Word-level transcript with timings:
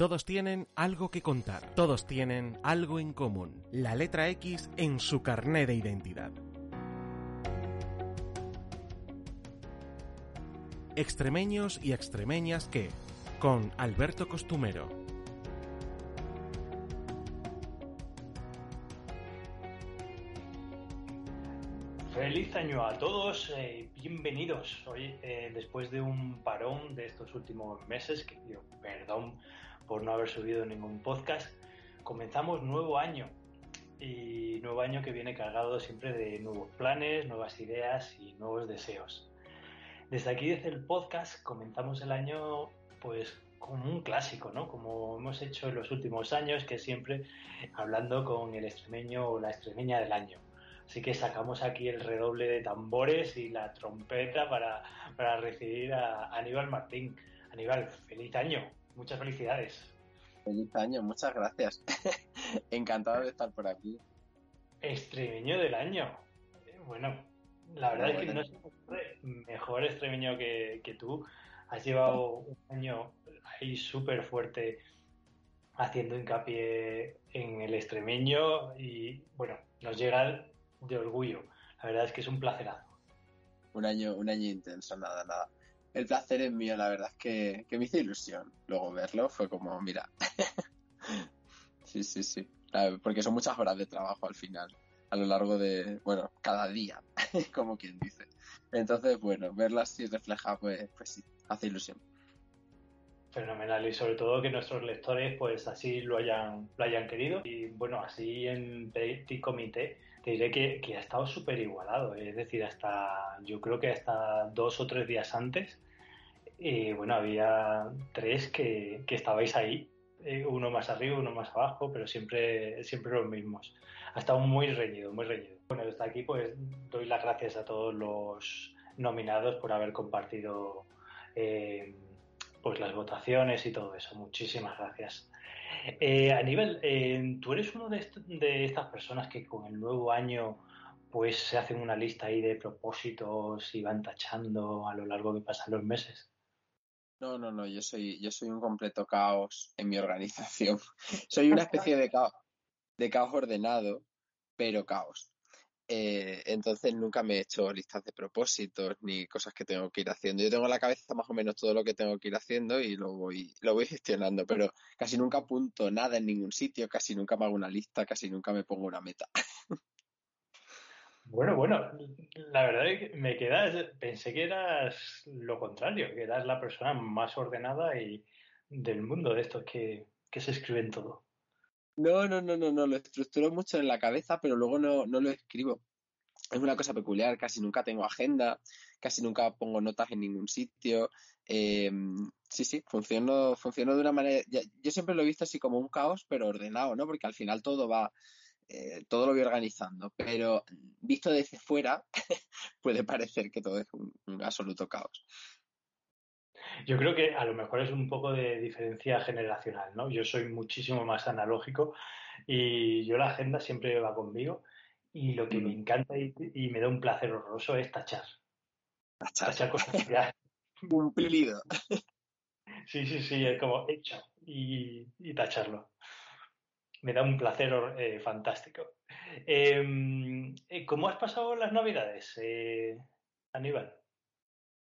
Todos 0.00 0.24
tienen 0.24 0.66
algo 0.76 1.10
que 1.10 1.20
contar, 1.20 1.74
todos 1.74 2.06
tienen 2.06 2.58
algo 2.62 3.00
en 3.00 3.12
común, 3.12 3.62
la 3.70 3.94
letra 3.94 4.30
X 4.30 4.70
en 4.78 4.98
su 4.98 5.22
carné 5.22 5.66
de 5.66 5.74
identidad. 5.74 6.32
Extremeños 10.96 11.80
y 11.82 11.92
extremeñas 11.92 12.66
que, 12.66 12.88
con 13.40 13.72
Alberto 13.76 14.26
Costumero. 14.26 14.88
Feliz 22.14 22.56
año 22.56 22.86
a 22.86 22.96
todos, 22.96 23.52
eh, 23.54 23.90
bienvenidos. 23.96 24.82
Hoy, 24.86 25.14
eh, 25.20 25.50
después 25.52 25.90
de 25.90 26.00
un 26.00 26.42
parón 26.42 26.94
de 26.94 27.04
estos 27.04 27.34
últimos 27.34 27.86
meses, 27.86 28.24
que 28.24 28.36
pido 28.36 28.62
perdón 28.80 29.34
por 29.90 30.04
no 30.04 30.12
haber 30.12 30.28
subido 30.28 30.64
ningún 30.64 31.00
podcast, 31.00 31.52
comenzamos 32.04 32.62
nuevo 32.62 32.96
año. 32.96 33.28
Y 33.98 34.60
nuevo 34.62 34.82
año 34.82 35.02
que 35.02 35.10
viene 35.10 35.34
cargado 35.34 35.80
siempre 35.80 36.12
de 36.12 36.38
nuevos 36.38 36.70
planes, 36.78 37.26
nuevas 37.26 37.58
ideas 37.58 38.16
y 38.20 38.34
nuevos 38.34 38.68
deseos. 38.68 39.28
Desde 40.08 40.30
aquí, 40.30 40.48
desde 40.48 40.68
el 40.68 40.84
podcast, 40.84 41.42
comenzamos 41.42 42.00
el 42.02 42.12
año 42.12 42.68
pues 43.00 43.36
como 43.58 43.84
un 43.90 44.02
clásico, 44.02 44.52
¿no? 44.54 44.68
Como 44.68 45.18
hemos 45.18 45.42
hecho 45.42 45.70
en 45.70 45.74
los 45.74 45.90
últimos 45.90 46.32
años, 46.32 46.62
que 46.62 46.78
siempre 46.78 47.24
hablando 47.74 48.24
con 48.24 48.54
el 48.54 48.66
extremeño 48.66 49.28
o 49.28 49.40
la 49.40 49.50
extremeña 49.50 49.98
del 49.98 50.12
año. 50.12 50.38
Así 50.86 51.02
que 51.02 51.14
sacamos 51.14 51.64
aquí 51.64 51.88
el 51.88 52.00
redoble 52.00 52.46
de 52.46 52.60
tambores 52.60 53.36
y 53.36 53.48
la 53.48 53.72
trompeta 53.72 54.48
para, 54.48 54.84
para 55.16 55.40
recibir 55.40 55.92
a 55.94 56.32
Aníbal 56.32 56.70
Martín. 56.70 57.16
Aníbal, 57.52 57.88
feliz 58.06 58.32
año, 58.36 58.62
muchas 58.96 59.18
felicidades. 59.18 59.82
Feliz 60.44 60.74
año, 60.76 61.02
muchas 61.02 61.34
gracias. 61.34 61.84
Encantado 62.70 63.22
de 63.22 63.30
estar 63.30 63.50
por 63.52 63.66
aquí. 63.66 63.98
Extremeño 64.80 65.58
del 65.58 65.74
año. 65.74 66.10
Bueno, 66.86 67.14
la 67.74 67.90
verdad 67.90 68.10
es 68.10 68.18
que 68.20 68.34
no 68.34 68.40
es 68.40 68.50
mejor 69.22 69.84
extremeño 69.84 70.38
que, 70.38 70.80
que 70.82 70.94
tú. 70.94 71.24
Has 71.68 71.84
llevado 71.84 72.38
un 72.38 72.56
año 72.70 73.12
ahí 73.60 73.76
súper 73.76 74.22
fuerte 74.24 74.78
haciendo 75.74 76.16
hincapié 76.16 77.20
en 77.32 77.62
el 77.62 77.74
extremeño 77.74 78.76
y 78.76 79.22
bueno, 79.36 79.56
nos 79.80 79.96
llega 79.96 80.46
de 80.80 80.98
orgullo. 80.98 81.44
La 81.82 81.90
verdad 81.90 82.04
es 82.04 82.12
que 82.12 82.20
es 82.20 82.28
un 82.28 82.40
placerazo. 82.40 82.86
Un 83.72 83.86
año, 83.86 84.14
un 84.14 84.28
año 84.28 84.48
intenso, 84.48 84.96
nada, 84.96 85.24
nada. 85.24 85.48
El 85.92 86.06
placer 86.06 86.40
es 86.42 86.52
mío, 86.52 86.76
la 86.76 86.88
verdad 86.88 87.08
es 87.10 87.16
que, 87.16 87.78
me 87.78 87.84
hizo 87.84 87.98
ilusión. 87.98 88.52
Luego 88.66 88.92
verlo 88.92 89.28
fue 89.28 89.48
como, 89.48 89.80
mira. 89.80 90.08
sí, 91.84 92.04
sí, 92.04 92.22
sí. 92.22 92.48
Porque 93.02 93.22
son 93.22 93.34
muchas 93.34 93.58
horas 93.58 93.76
de 93.76 93.86
trabajo 93.86 94.28
al 94.28 94.34
final, 94.34 94.76
a 95.10 95.16
lo 95.16 95.26
largo 95.26 95.58
de, 95.58 96.00
bueno, 96.04 96.30
cada 96.40 96.68
día, 96.68 97.02
como 97.52 97.76
quien 97.76 97.98
dice. 97.98 98.26
Entonces, 98.70 99.18
bueno, 99.18 99.52
verlo 99.52 99.80
así 99.80 100.06
refleja, 100.06 100.56
pues, 100.58 100.88
pues 100.96 101.08
sí, 101.08 101.24
hace 101.48 101.66
ilusión. 101.66 102.00
Fenomenal 103.32 103.86
y 103.86 103.92
sobre 103.92 104.14
todo 104.14 104.42
que 104.42 104.50
nuestros 104.50 104.82
lectores 104.82 105.38
pues 105.38 105.68
así 105.68 106.00
lo 106.00 106.16
hayan, 106.16 106.68
lo 106.76 106.84
hayan 106.84 107.06
querido 107.06 107.42
y 107.44 107.66
bueno, 107.66 108.00
así 108.00 108.48
en 108.48 108.90
Petit 108.90 109.40
Comité 109.40 109.98
te 110.22 110.32
diré 110.32 110.50
que, 110.50 110.96
ha 110.96 111.00
estado 111.00 111.26
súper 111.26 111.58
igualado, 111.58 112.14
es 112.14 112.36
decir, 112.36 112.64
hasta 112.64 113.38
yo 113.42 113.60
creo 113.60 113.78
que 113.80 113.90
hasta 113.90 114.46
dos 114.50 114.80
o 114.80 114.86
tres 114.86 115.06
días 115.06 115.34
antes, 115.34 115.78
y 116.58 116.92
bueno, 116.92 117.14
había 117.14 117.90
tres 118.12 118.48
que, 118.48 119.02
que 119.06 119.14
estabais 119.14 119.56
ahí, 119.56 119.90
eh, 120.24 120.44
uno 120.46 120.70
más 120.70 120.90
arriba, 120.90 121.18
uno 121.18 121.30
más 121.30 121.50
abajo, 121.50 121.90
pero 121.92 122.06
siempre, 122.06 122.84
siempre 122.84 123.12
los 123.12 123.26
mismos. 123.26 123.74
Ha 124.14 124.18
estado 124.18 124.38
muy 124.40 124.66
reñido, 124.72 125.12
muy 125.12 125.24
reñido. 125.24 125.56
Bueno, 125.66 125.84
desde 125.84 126.04
aquí 126.04 126.22
pues 126.22 126.52
doy 126.90 127.06
las 127.06 127.22
gracias 127.22 127.56
a 127.56 127.64
todos 127.64 127.94
los 127.94 128.74
nominados 128.96 129.56
por 129.56 129.72
haber 129.72 129.92
compartido 129.92 130.84
eh, 131.34 131.94
pues 132.62 132.80
las 132.80 132.94
votaciones 132.94 133.64
y 133.64 133.72
todo 133.72 133.94
eso. 133.94 134.14
Muchísimas 134.16 134.78
gracias. 134.78 135.29
Eh, 135.84 136.32
Aníbal, 136.32 136.78
eh, 136.82 137.38
tú 137.40 137.52
eres 137.52 137.74
uno 137.74 137.88
de, 137.88 138.64
estas 138.64 138.86
personas 138.86 139.28
que 139.28 139.46
con 139.46 139.66
el 139.66 139.78
nuevo 139.78 140.12
año 140.12 140.58
pues 141.10 141.38
se 141.38 141.58
hacen 141.58 141.80
una 141.80 141.96
lista 141.96 142.26
ahí 142.26 142.40
de 142.40 142.54
propósitos 142.54 143.74
y 143.74 143.82
van 143.82 144.02
tachando 144.02 144.86
a 144.88 144.94
lo 144.94 145.06
largo 145.06 145.34
que 145.34 145.40
pasan 145.40 145.72
los 145.72 145.82
meses. 145.82 146.30
No, 147.18 147.36
no, 147.36 147.50
no, 147.50 147.66
yo 147.66 147.82
soy, 147.82 148.20
yo 148.20 148.30
soy 148.30 148.48
un 148.48 148.60
completo 148.60 149.04
caos 149.06 149.74
en 149.76 149.88
mi 149.88 149.98
organización. 149.98 150.78
soy 151.28 151.50
una 151.50 151.62
especie 151.62 151.96
de 151.96 152.10
de 152.96 153.10
caos 153.10 153.30
ordenado, 153.32 154.04
pero 154.56 154.86
caos. 154.86 155.32
Eh, 155.92 156.44
entonces 156.46 156.94
nunca 156.94 157.24
me 157.24 157.34
he 157.34 157.40
hecho 157.40 157.72
listas 157.72 158.04
de 158.04 158.12
propósitos 158.12 158.94
ni 159.00 159.26
cosas 159.26 159.52
que 159.52 159.64
tengo 159.64 159.90
que 159.90 160.02
ir 160.02 160.08
haciendo. 160.08 160.40
Yo 160.40 160.48
tengo 160.48 160.62
en 160.66 160.70
la 160.70 160.78
cabeza 160.78 161.14
más 161.14 161.28
o 161.28 161.34
menos 161.34 161.56
todo 161.56 161.74
lo 161.74 161.82
que 161.82 161.94
tengo 161.94 162.16
que 162.16 162.28
ir 162.28 162.36
haciendo 162.36 162.78
y 162.78 162.94
lo 162.94 163.12
voy, 163.12 163.52
lo 163.60 163.74
voy 163.74 163.86
gestionando, 164.00 164.46
pero 164.46 164.70
casi 164.96 165.18
nunca 165.18 165.38
apunto 165.38 165.90
nada 165.90 166.18
en 166.18 166.26
ningún 166.26 166.52
sitio, 166.52 166.88
casi 166.88 167.16
nunca 167.16 167.36
me 167.36 167.46
hago 167.46 167.56
una 167.56 167.68
lista, 167.68 168.06
casi 168.06 168.30
nunca 168.30 168.52
me 168.52 168.62
pongo 168.62 168.86
una 168.86 169.00
meta. 169.00 169.26
Bueno, 171.32 171.54
bueno, 171.54 171.92
la 172.34 172.64
verdad 172.64 172.88
es 172.88 172.98
que 172.98 173.16
me 173.16 173.36
quedas, 173.36 173.72
pensé 174.00 174.34
que 174.34 174.42
eras 174.42 175.22
lo 175.26 175.60
contrario, 175.60 176.12
que 176.12 176.24
eras 176.24 176.44
la 176.44 176.60
persona 176.60 176.92
más 176.92 177.38
ordenada 177.38 177.96
y 178.00 178.24
del 178.68 179.02
mundo 179.02 179.32
de 179.32 179.42
estos 179.42 179.62
que, 179.62 180.06
que 180.28 180.40
se 180.40 180.50
escriben 180.50 180.90
todo. 180.90 181.22
No, 182.00 182.26
no, 182.26 182.40
no, 182.40 182.56
no, 182.56 182.72
no, 182.72 182.86
lo 182.86 182.96
estructuro 182.96 183.50
mucho 183.50 183.78
en 183.78 183.86
la 183.86 183.98
cabeza, 183.98 184.40
pero 184.40 184.56
luego 184.56 184.78
no, 184.78 185.04
no 185.06 185.20
lo 185.20 185.28
escribo. 185.30 185.82
Es 186.50 186.58
una 186.58 186.74
cosa 186.74 186.94
peculiar, 186.94 187.36
casi 187.36 187.60
nunca 187.60 187.84
tengo 187.84 188.06
agenda, 188.06 188.58
casi 189.00 189.22
nunca 189.22 189.54
pongo 189.54 189.82
notas 189.82 190.10
en 190.10 190.20
ningún 190.20 190.48
sitio. 190.48 191.10
Eh, 191.44 191.90
sí, 192.48 192.64
sí, 192.64 192.82
funciono, 192.86 193.54
funciono 193.54 193.94
de 193.94 194.00
una 194.00 194.12
manera. 194.12 194.42
Yo 194.82 194.90
siempre 194.90 195.14
lo 195.14 195.20
he 195.22 195.26
visto 195.26 195.44
así 195.44 195.58
como 195.58 195.78
un 195.78 195.88
caos, 195.88 196.24
pero 196.26 196.48
ordenado, 196.48 196.96
¿no? 196.96 197.04
Porque 197.06 197.26
al 197.26 197.34
final 197.34 197.62
todo 197.62 197.86
va, 197.86 198.10
eh, 198.68 199.04
todo 199.06 199.26
lo 199.26 199.32
voy 199.32 199.42
organizando, 199.42 200.10
pero 200.16 200.64
visto 201.02 201.30
desde 201.30 201.58
fuera 201.58 202.02
puede 202.80 203.04
parecer 203.04 203.50
que 203.50 203.60
todo 203.60 203.78
es 203.78 203.86
un 203.92 204.42
absoluto 204.42 204.88
caos. 204.88 205.26
Yo 206.86 206.96
creo 206.96 207.14
que 207.14 207.34
a 207.34 207.44
lo 207.44 207.54
mejor 207.54 207.80
es 207.80 207.90
un 207.90 208.08
poco 208.08 208.32
de 208.32 208.58
diferencia 208.58 209.20
generacional, 209.20 209.90
¿no? 209.94 210.10
Yo 210.10 210.24
soy 210.24 210.48
muchísimo 210.48 211.04
más 211.04 211.28
analógico 211.28 211.94
y 212.46 213.04
yo 213.04 213.18
la 213.18 213.30
agenda 213.30 213.60
siempre 213.60 213.98
va 214.00 214.14
conmigo 214.14 214.62
y 215.12 215.34
lo 215.34 215.48
que 215.48 215.58
me 215.58 215.72
encanta 215.72 216.16
y, 216.16 216.34
y 216.54 216.68
me 216.70 216.80
da 216.80 216.88
un 216.88 217.00
placer 217.00 217.32
horroroso 217.32 217.76
es 217.76 217.90
tachar. 217.90 218.24
Tachar, 219.18 219.48
tachar 219.48 219.70
cosas 219.70 220.08
ya. 220.08 220.34
Cumplido. 220.88 221.60
Sí, 222.86 223.06
sí, 223.06 223.20
sí, 223.20 223.46
es 223.46 223.58
como 223.60 223.86
hecho 223.88 224.22
y, 224.46 225.06
y 225.18 225.34
tacharlo. 225.34 225.90
Me 227.02 227.12
da 227.12 227.22
un 227.22 227.36
placer 227.38 227.72
eh, 227.98 228.20
fantástico. 228.20 228.94
Eh, 229.46 230.54
¿Cómo 230.86 231.08
has 231.08 231.16
pasado 231.16 231.54
las 231.56 231.72
navidades, 231.72 232.38
eh, 232.42 232.98
Aníbal? 233.52 233.99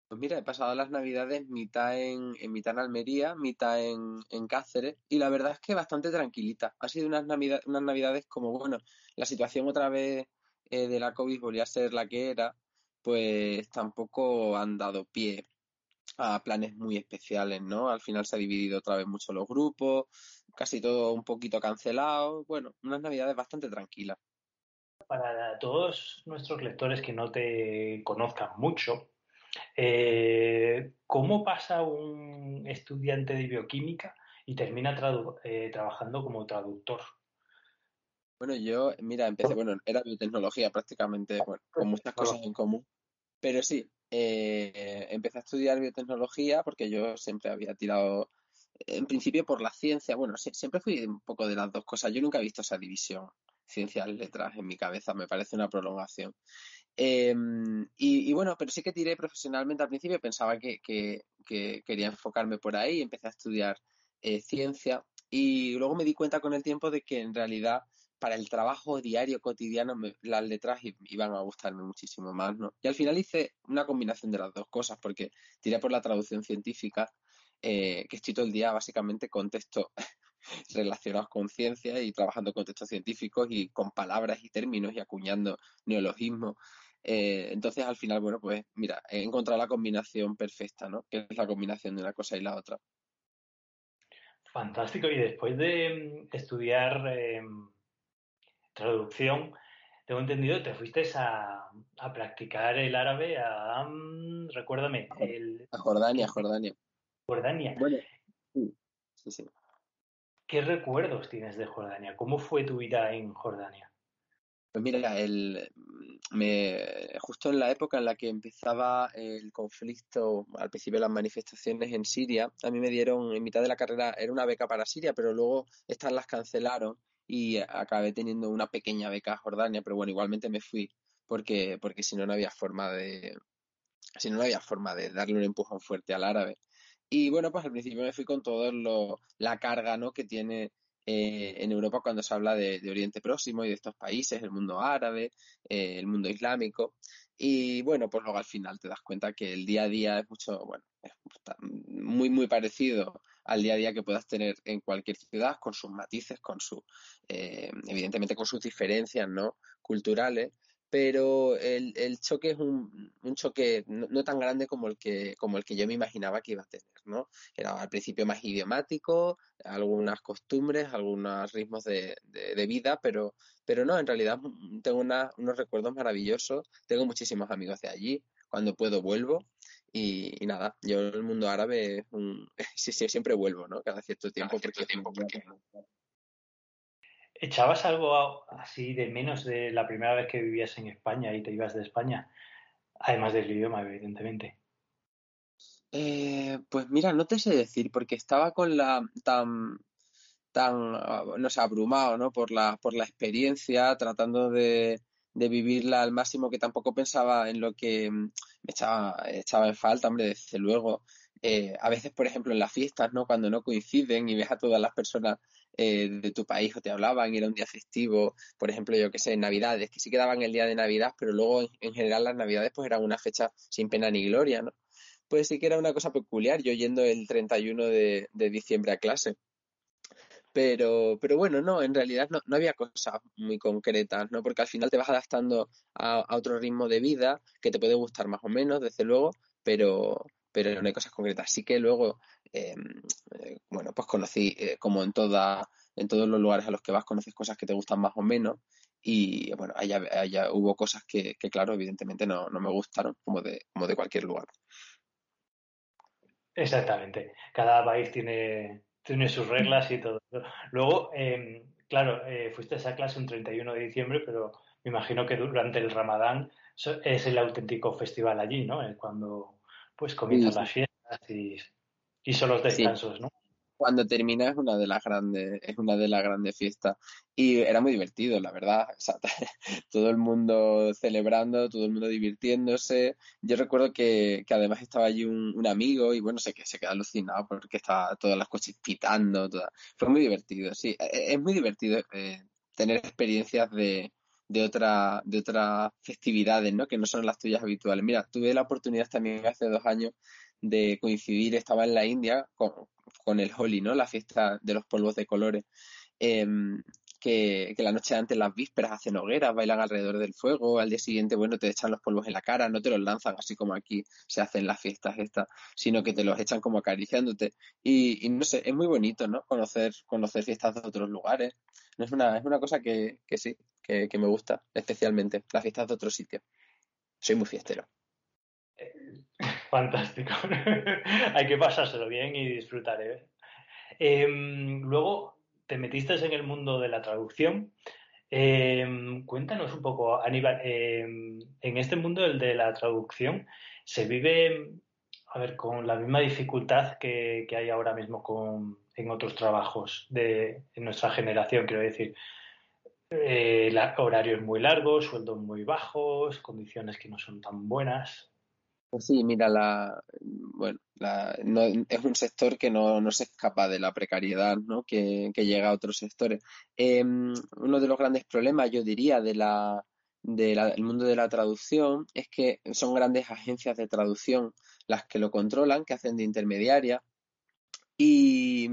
Pues 0.08 0.18
mira, 0.18 0.38
he 0.38 0.42
pasado 0.42 0.74
las 0.74 0.90
navidades 0.90 1.46
mitad 1.48 1.98
en, 2.00 2.32
mitad 2.50 2.72
en 2.72 2.80
Almería, 2.80 3.34
mitad 3.34 3.78
en, 3.78 4.20
en, 4.30 4.46
Cáceres, 4.46 4.96
y 5.06 5.18
la 5.18 5.28
verdad 5.28 5.52
es 5.52 5.60
que 5.60 5.74
bastante 5.74 6.10
tranquilita. 6.10 6.74
Ha 6.80 6.88
sido 6.88 7.06
unas, 7.06 7.26
navidad, 7.26 7.60
unas 7.66 7.82
navidades 7.82 8.26
como, 8.26 8.58
bueno, 8.58 8.78
la 9.16 9.26
situación 9.26 9.68
otra 9.68 9.90
vez 9.90 10.26
eh, 10.70 10.88
de 10.88 10.98
la 10.98 11.12
COVID 11.12 11.40
volvía 11.40 11.64
a 11.64 11.66
ser 11.66 11.92
la 11.92 12.06
que 12.06 12.30
era, 12.30 12.56
pues 13.02 13.68
tampoco 13.68 14.56
han 14.56 14.78
dado 14.78 15.04
pie 15.04 15.46
a 16.16 16.42
planes 16.42 16.74
muy 16.74 16.96
especiales, 16.96 17.60
¿no? 17.60 17.90
Al 17.90 18.00
final 18.00 18.24
se 18.24 18.36
ha 18.36 18.38
dividido 18.38 18.78
otra 18.78 18.96
vez 18.96 19.06
mucho 19.06 19.34
los 19.34 19.46
grupos, 19.46 20.06
casi 20.56 20.80
todo 20.80 21.12
un 21.12 21.22
poquito 21.22 21.60
cancelado. 21.60 22.44
Bueno, 22.44 22.72
unas 22.82 23.02
navidades 23.02 23.36
bastante 23.36 23.68
tranquilas. 23.68 24.16
Para 25.06 25.58
todos 25.58 26.22
nuestros 26.24 26.62
lectores 26.62 27.02
que 27.02 27.12
no 27.12 27.30
te 27.30 28.02
conozcan 28.04 28.50
mucho, 28.56 29.10
eh, 29.76 30.92
¿Cómo 31.06 31.44
pasa 31.44 31.82
un 31.82 32.66
estudiante 32.66 33.34
de 33.34 33.46
bioquímica 33.46 34.14
y 34.44 34.54
termina 34.54 34.96
eh, 35.44 35.70
trabajando 35.72 36.22
como 36.22 36.46
traductor? 36.46 37.00
Bueno, 38.38 38.54
yo, 38.54 38.92
mira, 39.00 39.26
empecé, 39.26 39.54
bueno, 39.54 39.76
era 39.84 40.02
biotecnología 40.02 40.70
prácticamente, 40.70 41.40
bueno, 41.44 41.62
con 41.70 41.88
muchas 41.88 42.14
cosas 42.14 42.40
en 42.42 42.52
común, 42.52 42.86
pero 43.40 43.62
sí, 43.62 43.90
eh, 44.10 45.08
empecé 45.10 45.38
a 45.38 45.40
estudiar 45.40 45.80
biotecnología 45.80 46.62
porque 46.62 46.88
yo 46.88 47.16
siempre 47.16 47.50
había 47.50 47.74
tirado, 47.74 48.30
en 48.86 49.06
principio 49.06 49.44
por 49.44 49.60
la 49.60 49.70
ciencia, 49.70 50.14
bueno, 50.14 50.36
siempre 50.36 50.80
fui 50.80 51.04
un 51.04 51.20
poco 51.20 51.48
de 51.48 51.56
las 51.56 51.72
dos 51.72 51.84
cosas, 51.84 52.12
yo 52.12 52.22
nunca 52.22 52.38
he 52.38 52.42
visto 52.42 52.62
esa 52.62 52.78
división, 52.78 53.28
ciencias, 53.66 54.06
letras, 54.08 54.56
en 54.56 54.66
mi 54.66 54.76
cabeza, 54.76 55.14
me 55.14 55.26
parece 55.26 55.56
una 55.56 55.68
prolongación. 55.68 56.34
Eh, 57.00 57.32
y, 57.96 58.32
bueno, 58.32 58.56
pero 58.58 58.72
sí 58.72 58.82
que 58.82 58.92
tiré 58.92 59.16
profesionalmente 59.16 59.84
al 59.84 59.88
principio, 59.88 60.20
pensaba 60.20 60.58
que, 60.58 60.80
que, 60.80 61.22
que, 61.46 61.82
quería 61.86 62.08
enfocarme 62.08 62.58
por 62.58 62.74
ahí, 62.74 63.00
empecé 63.00 63.28
a 63.28 63.30
estudiar 63.30 63.78
eh, 64.20 64.40
ciencia. 64.40 65.04
Y 65.30 65.74
luego 65.76 65.94
me 65.94 66.04
di 66.04 66.12
cuenta 66.12 66.40
con 66.40 66.54
el 66.54 66.62
tiempo 66.64 66.90
de 66.90 67.02
que 67.02 67.20
en 67.20 67.32
realidad 67.32 67.82
para 68.18 68.34
el 68.34 68.48
trabajo 68.48 69.00
diario, 69.00 69.40
cotidiano, 69.40 69.94
las 70.22 70.42
letras 70.42 70.80
iban 70.82 71.32
a 71.34 71.40
gustarme 71.40 71.84
muchísimo 71.84 72.32
más. 72.34 72.56
Y 72.82 72.88
al 72.88 72.96
final 72.96 73.16
hice 73.16 73.52
una 73.68 73.86
combinación 73.86 74.32
de 74.32 74.38
las 74.38 74.52
dos 74.52 74.66
cosas, 74.68 74.98
porque 75.00 75.30
tiré 75.60 75.78
por 75.78 75.92
la 75.92 76.00
traducción 76.00 76.42
científica, 76.42 77.08
eh, 77.62 78.06
que 78.08 78.16
estoy 78.16 78.34
todo 78.34 78.44
el 78.44 78.52
día 78.52 78.72
básicamente 78.72 79.28
con 79.28 79.50
textos 79.50 79.86
relacionados 80.74 81.28
con 81.28 81.48
ciencia 81.48 82.02
y 82.02 82.12
trabajando 82.12 82.52
con 82.52 82.64
textos 82.64 82.88
científicos 82.88 83.46
y 83.50 83.68
con 83.68 83.92
palabras 83.92 84.40
y 84.42 84.50
términos 84.50 84.92
y 84.94 84.98
acuñando 84.98 85.56
neologismos. 85.86 86.56
Eh, 87.10 87.54
entonces, 87.54 87.86
al 87.86 87.96
final, 87.96 88.20
bueno, 88.20 88.38
pues 88.38 88.62
mira, 88.74 89.00
he 89.08 89.22
encontrado 89.22 89.58
la 89.58 89.66
combinación 89.66 90.36
perfecta, 90.36 90.90
¿no? 90.90 91.06
Que 91.08 91.26
es 91.26 91.38
la 91.38 91.46
combinación 91.46 91.96
de 91.96 92.02
una 92.02 92.12
cosa 92.12 92.36
y 92.36 92.42
la 92.42 92.54
otra. 92.54 92.76
Fantástico. 94.52 95.06
Y 95.06 95.16
después 95.16 95.56
de 95.56 96.26
mm, 96.30 96.36
estudiar 96.36 97.06
em, 97.18 97.70
traducción, 98.74 99.54
tengo 100.04 100.20
entendido, 100.20 100.62
te 100.62 100.74
fuiste 100.74 101.02
a, 101.14 101.70
practicar 102.12 102.76
el 102.76 102.94
árabe 102.94 103.38
a, 103.38 103.86
mm, 103.88 104.50
recuérdame, 104.50 105.08
a 105.72 105.78
Jordania, 105.78 106.28
Jordania. 106.28 106.74
Jordania. 107.26 107.74
Bueno, 107.78 107.96
sí, 108.52 109.30
sí, 109.30 109.48
¿Qué 110.46 110.60
recuerdos 110.60 111.30
tienes 111.30 111.56
de 111.56 111.64
Jordania? 111.64 112.18
¿Cómo 112.18 112.38
fue 112.38 112.64
tu 112.64 112.76
vida 112.76 113.14
en 113.14 113.32
Jordania? 113.32 113.90
Pues 114.72 114.82
mira, 114.82 115.18
el, 115.18 115.70
me, 116.30 116.78
justo 117.20 117.50
en 117.50 117.58
la 117.58 117.70
época 117.70 117.98
en 117.98 118.04
la 118.04 118.14
que 118.14 118.28
empezaba 118.28 119.10
el 119.14 119.50
conflicto, 119.52 120.46
al 120.56 120.70
principio 120.70 121.00
las 121.00 121.10
manifestaciones 121.10 121.92
en 121.92 122.04
Siria, 122.04 122.52
a 122.62 122.70
mí 122.70 122.78
me 122.78 122.90
dieron 122.90 123.34
en 123.34 123.42
mitad 123.42 123.62
de 123.62 123.68
la 123.68 123.76
carrera, 123.76 124.14
era 124.18 124.32
una 124.32 124.44
beca 124.44 124.68
para 124.68 124.84
Siria, 124.84 125.14
pero 125.14 125.32
luego 125.32 125.66
estas 125.86 126.12
las 126.12 126.26
cancelaron 126.26 126.98
y 127.26 127.58
acabé 127.58 128.12
teniendo 128.12 128.50
una 128.50 128.66
pequeña 128.66 129.10
beca 129.10 129.34
a 129.34 129.38
Jordania, 129.38 129.82
pero 129.82 129.96
bueno, 129.96 130.10
igualmente 130.10 130.48
me 130.48 130.60
fui 130.60 130.90
porque, 131.26 131.78
porque 131.80 132.02
si 132.02 132.16
no, 132.16 132.26
no 132.26 132.32
había 132.32 132.50
forma 132.50 132.90
de, 132.90 133.36
si 134.18 134.30
no, 134.30 134.36
no 134.36 134.42
había 134.42 134.60
forma 134.60 134.94
de 134.94 135.10
darle 135.10 135.34
un 135.34 135.44
empujón 135.44 135.80
fuerte 135.80 136.14
al 136.14 136.24
árabe. 136.24 136.58
Y 137.10 137.30
bueno, 137.30 137.50
pues 137.50 137.64
al 137.64 137.72
principio 137.72 138.02
me 138.02 138.12
fui 138.12 138.24
con 138.24 138.42
toda 138.42 138.70
la 139.38 139.58
carga 139.58 139.96
¿no? 139.96 140.12
que 140.12 140.24
tiene 140.24 140.72
eh, 141.10 141.64
en 141.64 141.72
Europa 141.72 142.00
cuando 142.02 142.22
se 142.22 142.34
habla 142.34 142.54
de, 142.54 142.82
Oriente 142.90 143.22
Próximo 143.22 143.64
y 143.64 143.68
de 143.68 143.74
estos 143.76 143.94
países, 143.94 144.42
el 144.42 144.50
mundo 144.50 144.78
árabe, 144.78 145.32
eh, 145.66 145.98
el 145.98 146.06
mundo 146.06 146.28
islámico. 146.28 146.96
Y 147.38 147.80
bueno, 147.80 148.10
pues 148.10 148.22
luego 148.24 148.36
al 148.36 148.44
final 148.44 148.78
te 148.78 148.88
das 148.88 149.00
cuenta 149.00 149.32
que 149.32 149.54
el 149.54 149.64
día 149.64 149.84
a 149.84 149.88
día 149.88 150.18
es 150.18 150.28
mucho, 150.28 150.62
bueno, 150.66 150.84
es 151.02 151.12
muy, 151.58 152.28
muy 152.28 152.46
parecido 152.46 153.22
al 153.44 153.62
día 153.62 153.72
a 153.72 153.76
día 153.78 153.94
que 153.94 154.02
puedas 154.02 154.26
tener 154.26 154.56
en 154.66 154.80
cualquier 154.80 155.16
ciudad, 155.16 155.56
con 155.58 155.72
sus 155.72 155.90
matices, 155.90 156.40
con 156.40 156.60
su, 156.60 156.84
eh, 157.26 157.70
evidentemente 157.86 158.36
con 158.36 158.44
sus 158.44 158.60
diferencias, 158.60 159.26
¿no? 159.30 159.56
Culturales, 159.80 160.52
pero 160.90 161.56
el, 161.56 161.92
el 161.96 162.18
choque 162.18 162.50
es 162.50 162.58
un, 162.58 163.12
un 163.22 163.34
choque 163.34 163.84
no, 163.86 164.24
tan 164.24 164.38
grande 164.38 164.66
como 164.66 164.88
el 164.88 164.96
que 164.96 165.34
como 165.36 165.58
el 165.58 165.64
que 165.64 165.76
yo 165.76 165.86
me 165.86 165.94
imaginaba 165.94 166.40
que 166.40 166.52
iba 166.52 166.62
a 166.62 166.66
tener, 166.66 166.86
¿no? 167.04 167.28
Era 167.54 167.80
al 167.80 167.88
principio 167.88 168.24
más 168.26 168.42
idiomático, 168.44 169.38
algunas 169.64 170.20
costumbres, 170.20 170.92
algunos 170.92 171.52
ritmos 171.52 171.84
de, 171.84 172.16
de, 172.24 172.66
vida, 172.66 172.98
pero, 173.02 173.34
pero 173.64 173.84
no, 173.84 173.98
en 173.98 174.06
realidad 174.06 174.38
tengo 174.82 174.98
unos 175.00 175.56
recuerdos 175.56 175.94
maravillosos, 175.94 176.70
tengo 176.86 177.04
muchísimos 177.04 177.50
amigos 177.50 177.80
de 177.80 177.88
allí, 177.88 178.24
cuando 178.48 178.74
puedo 178.74 179.02
vuelvo 179.02 179.44
y, 179.92 180.46
nada, 180.46 180.76
yo 180.82 181.00
el 181.00 181.22
mundo 181.22 181.48
árabe 181.48 182.06
sí, 182.76 182.92
sí, 182.92 183.08
siempre 183.08 183.34
vuelvo, 183.34 183.68
¿no? 183.68 183.82
Cada 183.82 184.02
cierto 184.02 184.30
tiempo. 184.30 184.58
porque, 184.60 184.84
tiempo 184.86 185.12
¿Echabas 187.40 187.84
algo 187.84 188.44
así 188.50 188.94
de 188.94 189.08
menos 189.08 189.44
de 189.44 189.70
la 189.70 189.86
primera 189.86 190.14
vez 190.14 190.26
que 190.26 190.42
vivías 190.42 190.76
en 190.78 190.88
España 190.88 191.34
y 191.34 191.42
te 191.42 191.52
ibas 191.52 191.74
de 191.74 191.82
España? 191.82 192.28
Además 192.98 193.32
del 193.32 193.50
idioma, 193.50 193.82
evidentemente. 193.82 194.58
Eh, 195.92 196.58
pues 196.68 196.90
mira, 196.90 197.12
no 197.12 197.26
te 197.26 197.38
sé 197.38 197.54
decir, 197.54 197.90
porque 197.90 198.16
estaba 198.16 198.52
con 198.52 198.76
la 198.76 199.02
tan 199.24 199.78
tan 200.52 200.92
no 201.40 201.50
sé, 201.50 201.60
abrumado, 201.60 202.18
¿no? 202.18 202.32
Por 202.32 202.50
la, 202.50 202.78
por 202.82 202.94
la 202.94 203.04
experiencia, 203.04 203.96
tratando 203.96 204.50
de, 204.50 205.00
vivirla 205.34 206.02
al 206.02 206.10
máximo, 206.10 206.50
que 206.50 206.58
tampoco 206.58 206.92
pensaba 206.94 207.48
en 207.48 207.60
lo 207.60 207.74
que 207.74 208.10
me 208.10 208.30
echaba, 208.66 209.22
echaba 209.28 209.68
en 209.68 209.76
falta, 209.76 210.08
hombre, 210.08 210.24
desde 210.26 210.58
luego. 210.58 211.02
Eh, 211.42 211.76
a 211.80 211.88
veces, 211.88 212.10
por 212.12 212.26
ejemplo, 212.26 212.52
en 212.52 212.58
las 212.58 212.72
fiestas, 212.72 213.12
¿no? 213.12 213.26
Cuando 213.26 213.48
no 213.48 213.62
coinciden 213.62 214.28
y 214.28 214.34
ves 214.34 214.50
a 214.50 214.58
todas 214.58 214.80
las 214.80 214.92
personas 214.94 215.38
eh, 215.78 216.08
de 216.10 216.32
tu 216.32 216.44
país 216.44 216.76
o 216.76 216.80
te 216.80 216.90
hablaban 216.90 217.34
era 217.34 217.46
un 217.46 217.54
día 217.54 217.66
festivo, 217.66 218.34
por 218.58 218.68
ejemplo, 218.68 218.96
yo 218.96 219.10
que 219.12 219.18
sé, 219.20 219.36
Navidades, 219.36 219.90
que 219.90 220.00
sí 220.00 220.10
quedaban 220.10 220.42
el 220.42 220.52
día 220.52 220.66
de 220.66 220.74
Navidad, 220.74 221.12
pero 221.18 221.32
luego 221.32 221.70
en, 221.80 221.94
general 221.94 222.24
las 222.24 222.34
Navidades 222.36 222.72
pues 222.74 222.86
eran 222.86 223.04
una 223.04 223.16
fecha 223.16 223.52
sin 223.70 223.88
pena 223.88 224.10
ni 224.10 224.26
gloria, 224.28 224.60
¿no? 224.62 224.72
Pues 225.28 225.48
sí 225.48 225.58
que 225.58 225.66
era 225.66 225.78
una 225.78 225.94
cosa 225.94 226.12
peculiar, 226.12 226.62
yo 226.62 226.72
yendo 226.72 227.04
el 227.04 227.28
31 227.28 227.84
de, 227.86 228.28
de 228.32 228.50
diciembre 228.50 228.92
a 228.92 228.96
clase. 228.98 229.36
Pero, 230.52 231.18
pero 231.20 231.36
bueno, 231.36 231.62
no, 231.62 231.82
en 231.82 231.94
realidad 231.94 232.28
no, 232.30 232.40
no, 232.46 232.56
había 232.56 232.72
cosas 232.72 233.20
muy 233.36 233.58
concretas, 233.58 234.30
¿no? 234.32 234.42
Porque 234.42 234.62
al 234.62 234.68
final 234.68 234.90
te 234.90 234.96
vas 234.96 235.08
adaptando 235.08 235.68
a, 235.94 236.24
otro 236.34 236.58
ritmo 236.58 236.88
de 236.88 236.98
vida 236.98 237.40
que 237.60 237.70
te 237.70 237.78
puede 237.78 237.94
gustar 237.94 238.26
más 238.26 238.40
o 238.42 238.48
menos, 238.48 238.80
desde 238.80 239.04
luego, 239.04 239.30
pero, 239.62 240.24
pero 240.64 240.82
no 240.82 240.88
hay 240.88 240.92
cosas 240.92 241.12
concretas. 241.12 241.44
Así 241.44 241.62
que 241.62 241.78
luego, 241.78 242.18
em, 242.52 243.00
eh, 243.38 243.58
bueno, 243.70 243.92
pues 243.92 244.08
conocí, 244.08 244.56
eh, 244.58 244.76
como 244.78 245.04
en 245.04 245.12
toda, 245.12 245.68
en 245.94 246.08
todos 246.08 246.28
los 246.28 246.40
lugares 246.40 246.66
a 246.66 246.72
los 246.72 246.82
que 246.82 246.90
vas, 246.90 247.04
conoces 247.04 247.32
cosas 247.32 247.56
que 247.56 247.66
te 247.66 247.74
gustan 247.74 248.00
más 248.00 248.12
o 248.16 248.22
menos. 248.22 248.56
Y 249.00 249.54
bueno, 249.54 249.72
allá, 249.76 250.02
allá 250.10 250.50
hubo 250.52 250.74
cosas 250.74 251.04
que, 251.06 251.36
que 251.38 251.48
claro, 251.48 251.74
evidentemente 251.74 252.26
no, 252.26 252.48
no 252.48 252.58
me 252.58 252.70
gustaron, 252.70 253.14
como 253.22 253.40
de, 253.40 253.60
como 253.72 253.86
de 253.86 253.94
cualquier 253.94 254.24
lugar. 254.24 254.46
Exactamente. 256.56 257.34
Cada 257.54 257.84
país 257.84 258.10
tiene, 258.10 258.82
tiene 259.04 259.28
sus 259.28 259.46
reglas 259.46 259.88
y 259.92 259.98
todo. 259.98 260.20
Luego, 260.72 261.12
em, 261.14 261.72
claro, 261.88 262.26
eh, 262.26 262.50
fuiste 262.52 262.74
a 262.74 262.78
esa 262.78 262.96
clase 262.96 263.20
un 263.20 263.26
31 263.26 263.74
de 263.74 263.80
diciembre, 263.80 264.22
pero 264.26 264.50
me 264.82 264.88
imagino 264.90 265.24
que 265.24 265.36
durante 265.36 265.78
el 265.78 265.92
Ramadán 265.92 266.50
es 267.04 267.26
el 267.26 267.38
auténtico 267.38 267.92
festival 267.92 268.40
allí, 268.40 268.64
¿no? 268.64 268.80
Cuando 268.96 269.57
pues 269.98 270.14
comienzan 270.14 270.54
las 270.54 270.70
fiestas 270.70 271.20
y, 271.28 271.56
y 272.22 272.32
son 272.32 272.50
los 272.50 272.62
descansos, 272.62 273.20
¿no? 273.20 273.30
Cuando 273.76 274.06
termina 274.06 274.48
es 274.48 274.56
una 274.56 274.76
de 274.76 274.88
las 274.88 275.04
grandes, 275.04 275.60
es 275.62 275.78
una 275.78 275.96
de 275.96 276.08
las 276.08 276.22
grandes 276.22 276.56
fiestas. 276.56 276.96
Y 277.36 277.58
era 277.58 277.80
muy 277.80 277.92
divertido, 277.92 278.40
la 278.40 278.50
verdad. 278.50 278.88
todo 279.90 280.10
el 280.10 280.16
mundo 280.16 280.92
celebrando, 280.94 281.68
todo 281.68 281.84
el 281.84 281.92
mundo 281.92 282.08
divirtiéndose. 282.08 283.16
Yo 283.40 283.54
recuerdo 283.56 283.92
que, 283.92 284.42
que 284.46 284.54
además 284.54 284.82
estaba 284.82 285.04
allí 285.04 285.24
un, 285.24 285.56
un, 285.56 285.66
amigo 285.68 286.12
y 286.12 286.18
bueno, 286.20 286.40
sé 286.40 286.52
que 286.54 286.66
se 286.66 286.80
quedó 286.80 286.90
alucinado 286.90 287.46
porque 287.48 287.76
estaba 287.76 288.16
todas 288.16 288.36
las 288.36 288.48
coches 288.48 288.76
pitando. 288.82 289.48
Fue 289.96 290.08
muy 290.08 290.22
divertido, 290.22 290.74
sí. 290.74 290.96
E, 290.98 291.04
e, 291.12 291.32
es 291.34 291.40
muy 291.40 291.54
divertido 291.54 292.00
eh, 292.12 292.42
tener 292.74 292.96
experiencias 292.96 293.70
de, 293.70 294.12
de 294.48 294.62
otra, 294.62 295.22
de 295.24 295.38
otras 295.38 295.90
festividades, 296.02 296.72
¿no? 296.72 296.86
Que 296.86 296.98
no 296.98 297.06
son 297.06 297.26
las 297.26 297.38
tuyas 297.38 297.62
habituales. 297.62 298.04
Mira, 298.04 298.26
tuve 298.30 298.54
la 298.54 298.62
oportunidad 298.62 299.08
también 299.08 299.46
hace 299.46 299.68
dos 299.68 299.84
años 299.86 300.12
de 300.60 300.98
coincidir, 301.00 301.54
estaba 301.54 301.84
en 301.84 301.94
la 301.94 302.04
India 302.04 302.48
con, 302.54 302.72
con 303.24 303.40
el 303.40 303.52
Holi, 303.56 303.80
¿no? 303.80 303.94
La 303.94 304.06
fiesta 304.06 304.58
de 304.62 304.74
los 304.74 304.84
polvos 304.86 305.14
de 305.14 305.26
colores. 305.26 305.64
Em, 306.18 306.82
que, 307.20 307.74
que, 307.76 307.82
la 307.82 307.92
noche 307.92 308.14
antes, 308.14 308.36
las 308.38 308.54
vísperas, 308.54 308.92
hacen 308.92 309.16
hogueras, 309.16 309.54
bailan 309.54 309.80
alrededor 309.80 310.18
del 310.18 310.34
fuego, 310.34 310.78
al 310.78 310.88
día 310.88 310.98
siguiente, 310.98 311.34
bueno, 311.36 311.58
te 311.58 311.68
echan 311.68 311.90
los 311.90 312.00
polvos 312.00 312.26
en 312.28 312.32
la 312.32 312.40
cara, 312.40 312.68
no 312.68 312.80
te 312.80 312.90
los 312.90 313.00
lanzan 313.00 313.34
así 313.36 313.56
como 313.56 313.74
aquí 313.74 314.04
se 314.28 314.40
hacen 314.40 314.66
las 314.66 314.80
fiestas 314.80 315.18
estas, 315.18 315.48
sino 315.74 316.02
que 316.02 316.12
te 316.12 316.24
los 316.24 316.38
echan 316.38 316.60
como 316.60 316.78
acariciándote. 316.78 317.54
Y, 317.82 318.24
y 318.24 318.30
no 318.30 318.44
sé, 318.44 318.62
es 318.64 318.74
muy 318.74 318.86
bonito, 318.86 319.26
¿no? 319.26 319.42
Conocer, 319.48 319.92
conocer 320.06 320.44
fiestas 320.44 320.74
de 320.76 320.82
otros 320.84 321.10
lugares. 321.10 321.54
No 321.98 322.04
es 322.04 322.12
una, 322.12 322.38
es 322.38 322.44
una 322.44 322.60
cosa 322.60 322.80
que, 322.80 323.18
que 323.26 323.36
sí, 323.36 323.56
que, 323.88 324.08
que 324.08 324.18
me 324.18 324.26
gusta, 324.26 324.62
especialmente, 324.74 325.42
las 325.52 325.62
fiestas 325.62 325.88
de 325.88 325.94
otro 325.94 326.10
sitio. 326.10 326.40
Soy 327.18 327.36
muy 327.36 327.46
fiestero. 327.46 327.84
Fantástico. 329.70 330.32
Hay 331.34 331.46
que 331.46 331.56
pasárselo 331.56 332.08
bien 332.08 332.36
y 332.36 332.46
disfrutar. 332.46 333.00
¿eh? 333.00 333.26
Em, 333.98 334.82
luego 334.82 335.38
te 335.66 335.78
metiste 335.78 336.14
en 336.14 336.32
el 336.32 336.42
mundo 336.42 336.78
de 336.78 336.88
la 336.88 337.00
traducción. 337.00 337.72
Em, 338.30 339.24
cuéntanos 339.24 339.72
un 339.72 339.80
poco, 339.80 340.22
Aníbal, 340.22 340.60
em, 340.62 341.38
en 341.62 341.76
este 341.78 341.96
mundo 341.96 342.24
el 342.24 342.38
de 342.38 342.54
la 342.54 342.74
traducción 342.74 343.46
se 343.84 344.06
vive, 344.06 344.70
a 345.28 345.38
ver, 345.38 345.56
con 345.56 345.86
la 345.86 345.96
misma 345.96 346.20
dificultad 346.20 346.98
que, 346.98 347.46
hay 347.56 347.70
ahora 347.70 347.94
mismo 347.94 348.22
con, 348.22 348.78
en 348.94 349.10
otros 349.10 349.34
trabajos 349.34 350.06
de 350.10 350.64
nuestra 350.76 351.10
generación, 351.10 351.66
quiero 351.66 351.82
decir. 351.82 352.14
Eh, 353.10 353.74
horarios 353.96 354.42
muy 354.42 354.60
largos, 354.60 355.06
sueldos 355.06 355.38
muy 355.38 355.64
bajos, 355.64 356.38
condiciones 356.40 356.98
que 356.98 357.08
no 357.08 357.18
son 357.18 357.40
tan 357.40 357.68
buenas. 357.68 358.30
Pues 358.90 359.06
sí, 359.06 359.22
mira, 359.24 359.48
la, 359.48 360.02
bueno, 360.20 360.78
la, 360.96 361.38
no, 361.44 361.62
es 361.62 362.04
un 362.04 362.14
sector 362.14 362.56
que 362.56 362.70
no, 362.70 363.00
no, 363.00 363.10
se 363.10 363.24
escapa 363.24 363.68
de 363.68 363.78
la 363.78 363.92
precariedad 363.92 364.56
¿no? 364.56 364.82
que, 364.82 365.30
que 365.34 365.44
llega 365.44 365.68
a 365.68 365.74
otros 365.74 365.98
sectores. 365.98 366.42
Eh, 366.76 367.02
uno 367.02 367.80
de 367.80 367.88
los 367.88 367.98
grandes 367.98 368.24
problemas, 368.24 368.70
yo 368.70 368.82
diría, 368.82 369.20
de 369.20 369.34
la, 369.34 369.84
del 370.22 370.82
mundo 370.82 371.04
de 371.04 371.16
la 371.16 371.28
traducción 371.28 372.06
es 372.14 372.28
que 372.28 372.60
son 372.72 372.94
grandes 372.94 373.30
agencias 373.30 373.76
de 373.76 373.88
traducción 373.88 374.52
las 374.86 375.06
que 375.06 375.18
lo 375.18 375.30
controlan, 375.30 375.84
que 375.84 375.94
hacen 375.94 376.16
de 376.16 376.24
intermediaria 376.24 377.02
y 377.96 378.70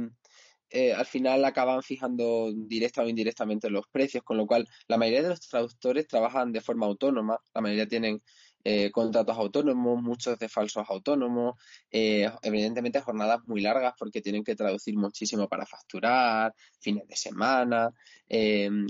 eh, 0.75 0.93
al 0.93 1.05
final 1.05 1.45
acaban 1.45 1.81
fijando 1.81 2.51
directa 2.53 3.01
o 3.01 3.07
indirectamente 3.07 3.69
los 3.69 3.87
precios, 3.87 4.25
con 4.25 4.35
lo 4.35 4.45
cual 4.45 4.67
la 4.89 4.97
mayoría 4.97 5.23
de 5.23 5.29
los 5.29 5.39
traductores 5.39 6.05
trabajan 6.05 6.51
de 6.51 6.59
forma 6.59 6.85
autónoma, 6.85 7.39
la 7.53 7.61
mayoría 7.61 7.87
tienen 7.87 8.21
eh, 8.65 8.91
contratos 8.91 9.37
autónomos, 9.37 10.03
muchos 10.03 10.37
de 10.37 10.49
falsos 10.49 10.85
autónomos, 10.89 11.55
eh, 11.89 12.29
evidentemente 12.41 12.99
jornadas 12.99 13.39
muy 13.45 13.61
largas 13.61 13.93
porque 13.97 14.21
tienen 14.21 14.43
que 14.43 14.53
traducir 14.53 14.97
muchísimo 14.97 15.47
para 15.47 15.65
facturar, 15.65 16.53
fines 16.81 17.07
de 17.07 17.15
semana, 17.15 17.93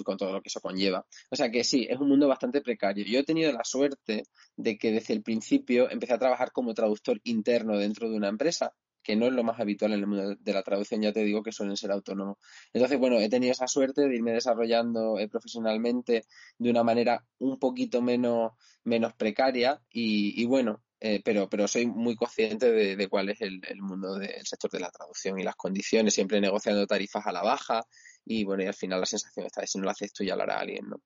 con 0.04 0.18
todo 0.18 0.34
lo 0.34 0.42
que 0.42 0.48
eso 0.48 0.62
conlleva. 0.62 1.06
O 1.30 1.36
sea 1.36 1.52
que 1.52 1.64
sí, 1.64 1.86
es 1.88 2.00
un 2.00 2.08
mundo 2.10 2.28
bastante 2.28 2.62
precario. 2.62 3.06
Yo 3.06 3.20
he 3.20 3.24
tenido 3.24 3.52
la 3.52 3.64
suerte 3.64 4.24
de 4.56 4.78
que 4.80 4.92
desde 4.92 5.14
el 5.14 5.22
principio 5.22 5.92
empecé 5.92 6.14
a 6.14 6.20
trabajar 6.20 6.52
como 6.52 6.74
traductor 6.74 7.22
interno 7.26 7.78
dentro 7.78 8.10
de 8.10 8.16
una 8.16 8.30
empresa 8.30 8.74
que 9.06 9.16
no 9.16 9.28
es 9.28 9.34
lo 9.34 9.44
más 9.44 9.60
habitual 9.60 9.94
en 9.94 10.00
el 10.00 10.08
mundo 10.08 10.36
de 10.36 10.54
la 10.54 10.64
traducción, 10.64 11.02
ya 11.02 11.14
te 11.14 11.24
digo 11.24 11.44
que 11.44 11.52
suelen 11.52 11.78
ser 11.78 11.92
autónomos. 11.92 12.38
Entonces, 12.74 12.98
bueno, 12.98 13.20
he 13.20 13.30
tenido 13.30 13.52
esa 13.52 13.68
suerte 13.68 14.02
de 14.08 14.16
irme 14.16 14.34
desarrollando 14.34 15.20
eh, 15.20 15.30
profesionalmente 15.30 16.26
de 16.58 16.70
una 16.72 16.84
manera 16.84 17.24
un 17.38 17.60
poquito 17.60 18.02
menos, 18.02 18.54
menos 18.84 19.14
precaria 19.14 19.80
y, 19.92 20.44
bueno, 20.46 20.82
eh, 21.00 21.22
pero, 21.24 21.48
pero 21.48 21.68
soy 21.68 21.86
muy 21.86 22.16
consciente 22.16 22.72
de, 22.72 23.08
cuál 23.08 23.30
es 23.30 23.42
el, 23.42 23.62
mundo 23.80 24.18
del 24.18 24.44
sector 24.44 24.72
de 24.72 24.80
la 24.80 24.90
traducción 24.90 25.40
y 25.40 25.44
las 25.44 25.56
condiciones, 25.56 26.16
siempre 26.16 26.42
negociando 26.42 26.88
tarifas 26.88 27.28
a 27.28 27.32
la 27.32 27.44
baja 27.44 27.86
y 28.26 28.44
bueno, 28.44 28.64
y 28.64 28.68
al 28.68 28.74
final 28.74 29.02
la 29.02 29.06
sensación 29.06 29.46
está 29.46 29.62
de 29.62 29.68
si 29.68 29.78
no 29.78 29.84
lo 29.84 29.92
haces 29.92 30.12
tú 30.14 30.24
ya 30.24 30.36
lo 30.36 30.42
hará 30.42 30.60
alguien, 30.60 30.90
¿no? 30.90 30.98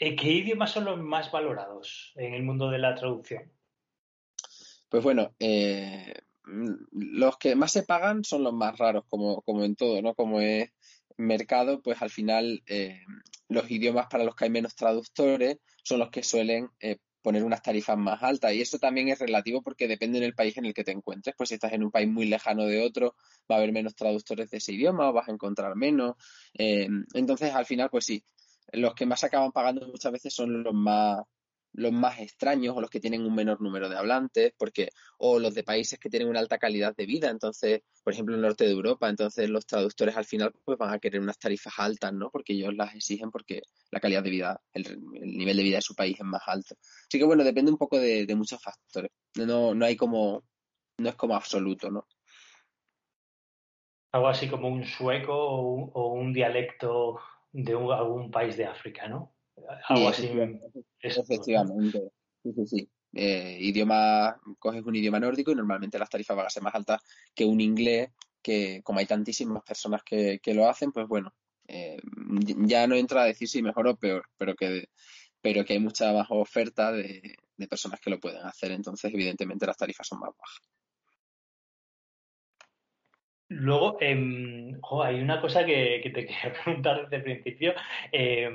Eh, 0.00 0.16
¿Qué 0.16 0.30
idiomas 0.30 0.70
son 0.70 0.86
los 0.86 0.98
más 0.98 1.30
valorados 1.30 2.12
en 2.16 2.32
el 2.32 2.42
mundo 2.42 2.70
de 2.70 2.78
la 2.78 2.94
traducción? 2.94 3.52
Pues 4.88 5.02
bueno, 5.02 5.34
eh, 5.38 6.14
los 6.92 7.36
que 7.38 7.54
más 7.54 7.72
se 7.72 7.82
pagan 7.82 8.24
son 8.24 8.42
los 8.44 8.54
más 8.54 8.78
raros, 8.78 9.04
como, 9.08 9.42
como 9.42 9.64
en 9.64 9.76
todo, 9.76 10.00
¿no? 10.00 10.14
Como 10.14 10.40
es 10.40 10.70
mercado, 11.16 11.82
pues 11.82 12.00
al 12.00 12.10
final 12.10 12.62
eh, 12.66 13.00
los 13.48 13.70
idiomas 13.70 14.06
para 14.06 14.24
los 14.24 14.34
que 14.34 14.44
hay 14.44 14.50
menos 14.50 14.74
traductores 14.74 15.58
son 15.82 15.98
los 15.98 16.10
que 16.10 16.22
suelen 16.22 16.70
eh, 16.80 16.98
poner 17.22 17.44
unas 17.44 17.60
tarifas 17.60 17.98
más 17.98 18.22
altas. 18.22 18.54
Y 18.54 18.62
eso 18.62 18.78
también 18.78 19.08
es 19.08 19.18
relativo 19.18 19.62
porque 19.62 19.88
depende 19.88 20.20
del 20.20 20.34
país 20.34 20.56
en 20.56 20.64
el 20.64 20.74
que 20.74 20.84
te 20.84 20.92
encuentres. 20.92 21.34
Pues 21.36 21.50
si 21.50 21.56
estás 21.56 21.72
en 21.72 21.82
un 21.82 21.90
país 21.90 22.08
muy 22.08 22.26
lejano 22.26 22.64
de 22.64 22.80
otro, 22.80 23.14
va 23.50 23.56
a 23.56 23.58
haber 23.58 23.72
menos 23.72 23.94
traductores 23.94 24.48
de 24.50 24.58
ese 24.58 24.72
idioma 24.72 25.10
o 25.10 25.12
vas 25.12 25.28
a 25.28 25.32
encontrar 25.32 25.74
menos. 25.76 26.14
entonces, 26.54 27.52
al 27.52 27.66
final, 27.66 27.90
pues 27.90 28.06
sí, 28.06 28.24
los 28.72 28.94
que 28.94 29.06
más 29.06 29.24
acaban 29.24 29.52
pagando 29.52 29.86
muchas 29.88 30.12
veces 30.12 30.32
son 30.32 30.62
los 30.62 30.74
más 30.74 31.22
los 31.78 31.92
más 31.92 32.18
extraños 32.18 32.76
o 32.76 32.80
los 32.80 32.90
que 32.90 33.00
tienen 33.00 33.24
un 33.24 33.34
menor 33.34 33.60
número 33.60 33.88
de 33.88 33.96
hablantes, 33.96 34.52
porque, 34.58 34.90
o 35.18 35.38
los 35.38 35.54
de 35.54 35.62
países 35.62 35.98
que 35.98 36.10
tienen 36.10 36.28
una 36.28 36.40
alta 36.40 36.58
calidad 36.58 36.94
de 36.96 37.06
vida, 37.06 37.30
entonces, 37.30 37.82
por 38.02 38.12
ejemplo, 38.12 38.34
el 38.34 38.40
norte 38.40 38.64
de 38.64 38.72
Europa, 38.72 39.08
entonces 39.08 39.48
los 39.48 39.64
traductores 39.64 40.16
al 40.16 40.24
final 40.24 40.52
pues 40.64 40.76
van 40.76 40.92
a 40.92 40.98
querer 40.98 41.20
unas 41.20 41.38
tarifas 41.38 41.74
altas, 41.78 42.12
¿no? 42.12 42.30
Porque 42.30 42.52
ellos 42.52 42.74
las 42.74 42.94
exigen 42.94 43.30
porque 43.30 43.62
la 43.92 44.00
calidad 44.00 44.24
de 44.24 44.30
vida, 44.30 44.60
el, 44.72 45.00
nivel 45.02 45.56
de 45.56 45.62
vida 45.62 45.76
de 45.76 45.82
su 45.82 45.94
país 45.94 46.18
es 46.18 46.24
más 46.24 46.42
alto. 46.46 46.74
Así 47.08 47.18
que 47.18 47.24
bueno, 47.24 47.44
depende 47.44 47.70
un 47.70 47.78
poco 47.78 47.98
de, 47.98 48.26
muchos 48.34 48.60
factores. 48.60 49.10
No, 49.36 49.74
no 49.74 49.84
hay 49.84 49.96
como, 49.96 50.42
no 50.98 51.08
es 51.08 51.14
como 51.14 51.36
absoluto, 51.36 51.90
¿no? 51.90 52.06
Algo 54.12 54.28
así 54.28 54.48
como 54.48 54.68
un 54.68 54.84
sueco 54.84 55.34
o 55.36 56.12
un, 56.12 56.32
dialecto 56.32 57.20
de 57.52 57.72
algún 57.72 58.30
país 58.30 58.56
de 58.56 58.66
África, 58.66 59.06
¿no? 59.06 59.37
Algo 59.88 60.08
así. 60.08 60.30
Efectivamente. 61.00 62.10
Sí, 62.42 62.52
sí, 62.52 62.66
sí. 62.66 62.90
Eh, 63.14 63.56
idioma, 63.60 64.38
coges 64.58 64.84
un 64.84 64.96
idioma 64.96 65.18
nórdico 65.18 65.50
y 65.50 65.54
normalmente 65.54 65.98
las 65.98 66.10
tarifas 66.10 66.36
van 66.36 66.46
a 66.46 66.50
ser 66.50 66.62
más 66.62 66.74
altas 66.74 67.02
que 67.34 67.44
un 67.44 67.60
inglés, 67.60 68.10
que 68.42 68.82
como 68.82 68.98
hay 68.98 69.06
tantísimas 69.06 69.62
personas 69.62 70.02
que, 70.02 70.40
lo 70.54 70.68
hacen, 70.68 70.92
pues 70.92 71.08
bueno, 71.08 71.32
eh, 71.66 71.98
ya 72.58 72.86
no 72.86 72.94
entra 72.94 73.22
a 73.22 73.26
decir 73.26 73.48
si 73.48 73.62
mejor 73.62 73.88
o 73.88 73.96
peor, 73.96 74.24
pero 74.36 74.54
que, 74.54 74.88
pero 75.40 75.64
que 75.64 75.74
hay 75.74 75.80
mucha 75.80 76.12
más 76.12 76.26
oferta 76.30 76.92
de, 76.92 77.36
personas 77.68 78.00
que 78.00 78.10
lo 78.10 78.20
pueden 78.20 78.44
hacer, 78.44 78.72
entonces 78.72 79.12
evidentemente 79.12 79.66
las 79.66 79.76
tarifas 79.76 80.06
son 80.06 80.20
más 80.20 80.30
bajas. 80.38 80.60
Luego, 83.50 83.96
em, 84.00 84.78
hay 85.02 85.20
una 85.20 85.40
cosa 85.40 85.64
que, 85.64 86.02
te 86.04 86.12
quería 86.26 86.52
preguntar 86.52 87.08
desde 87.08 87.16
el 87.16 87.22
principio. 87.22 87.74
Eh, 88.12 88.50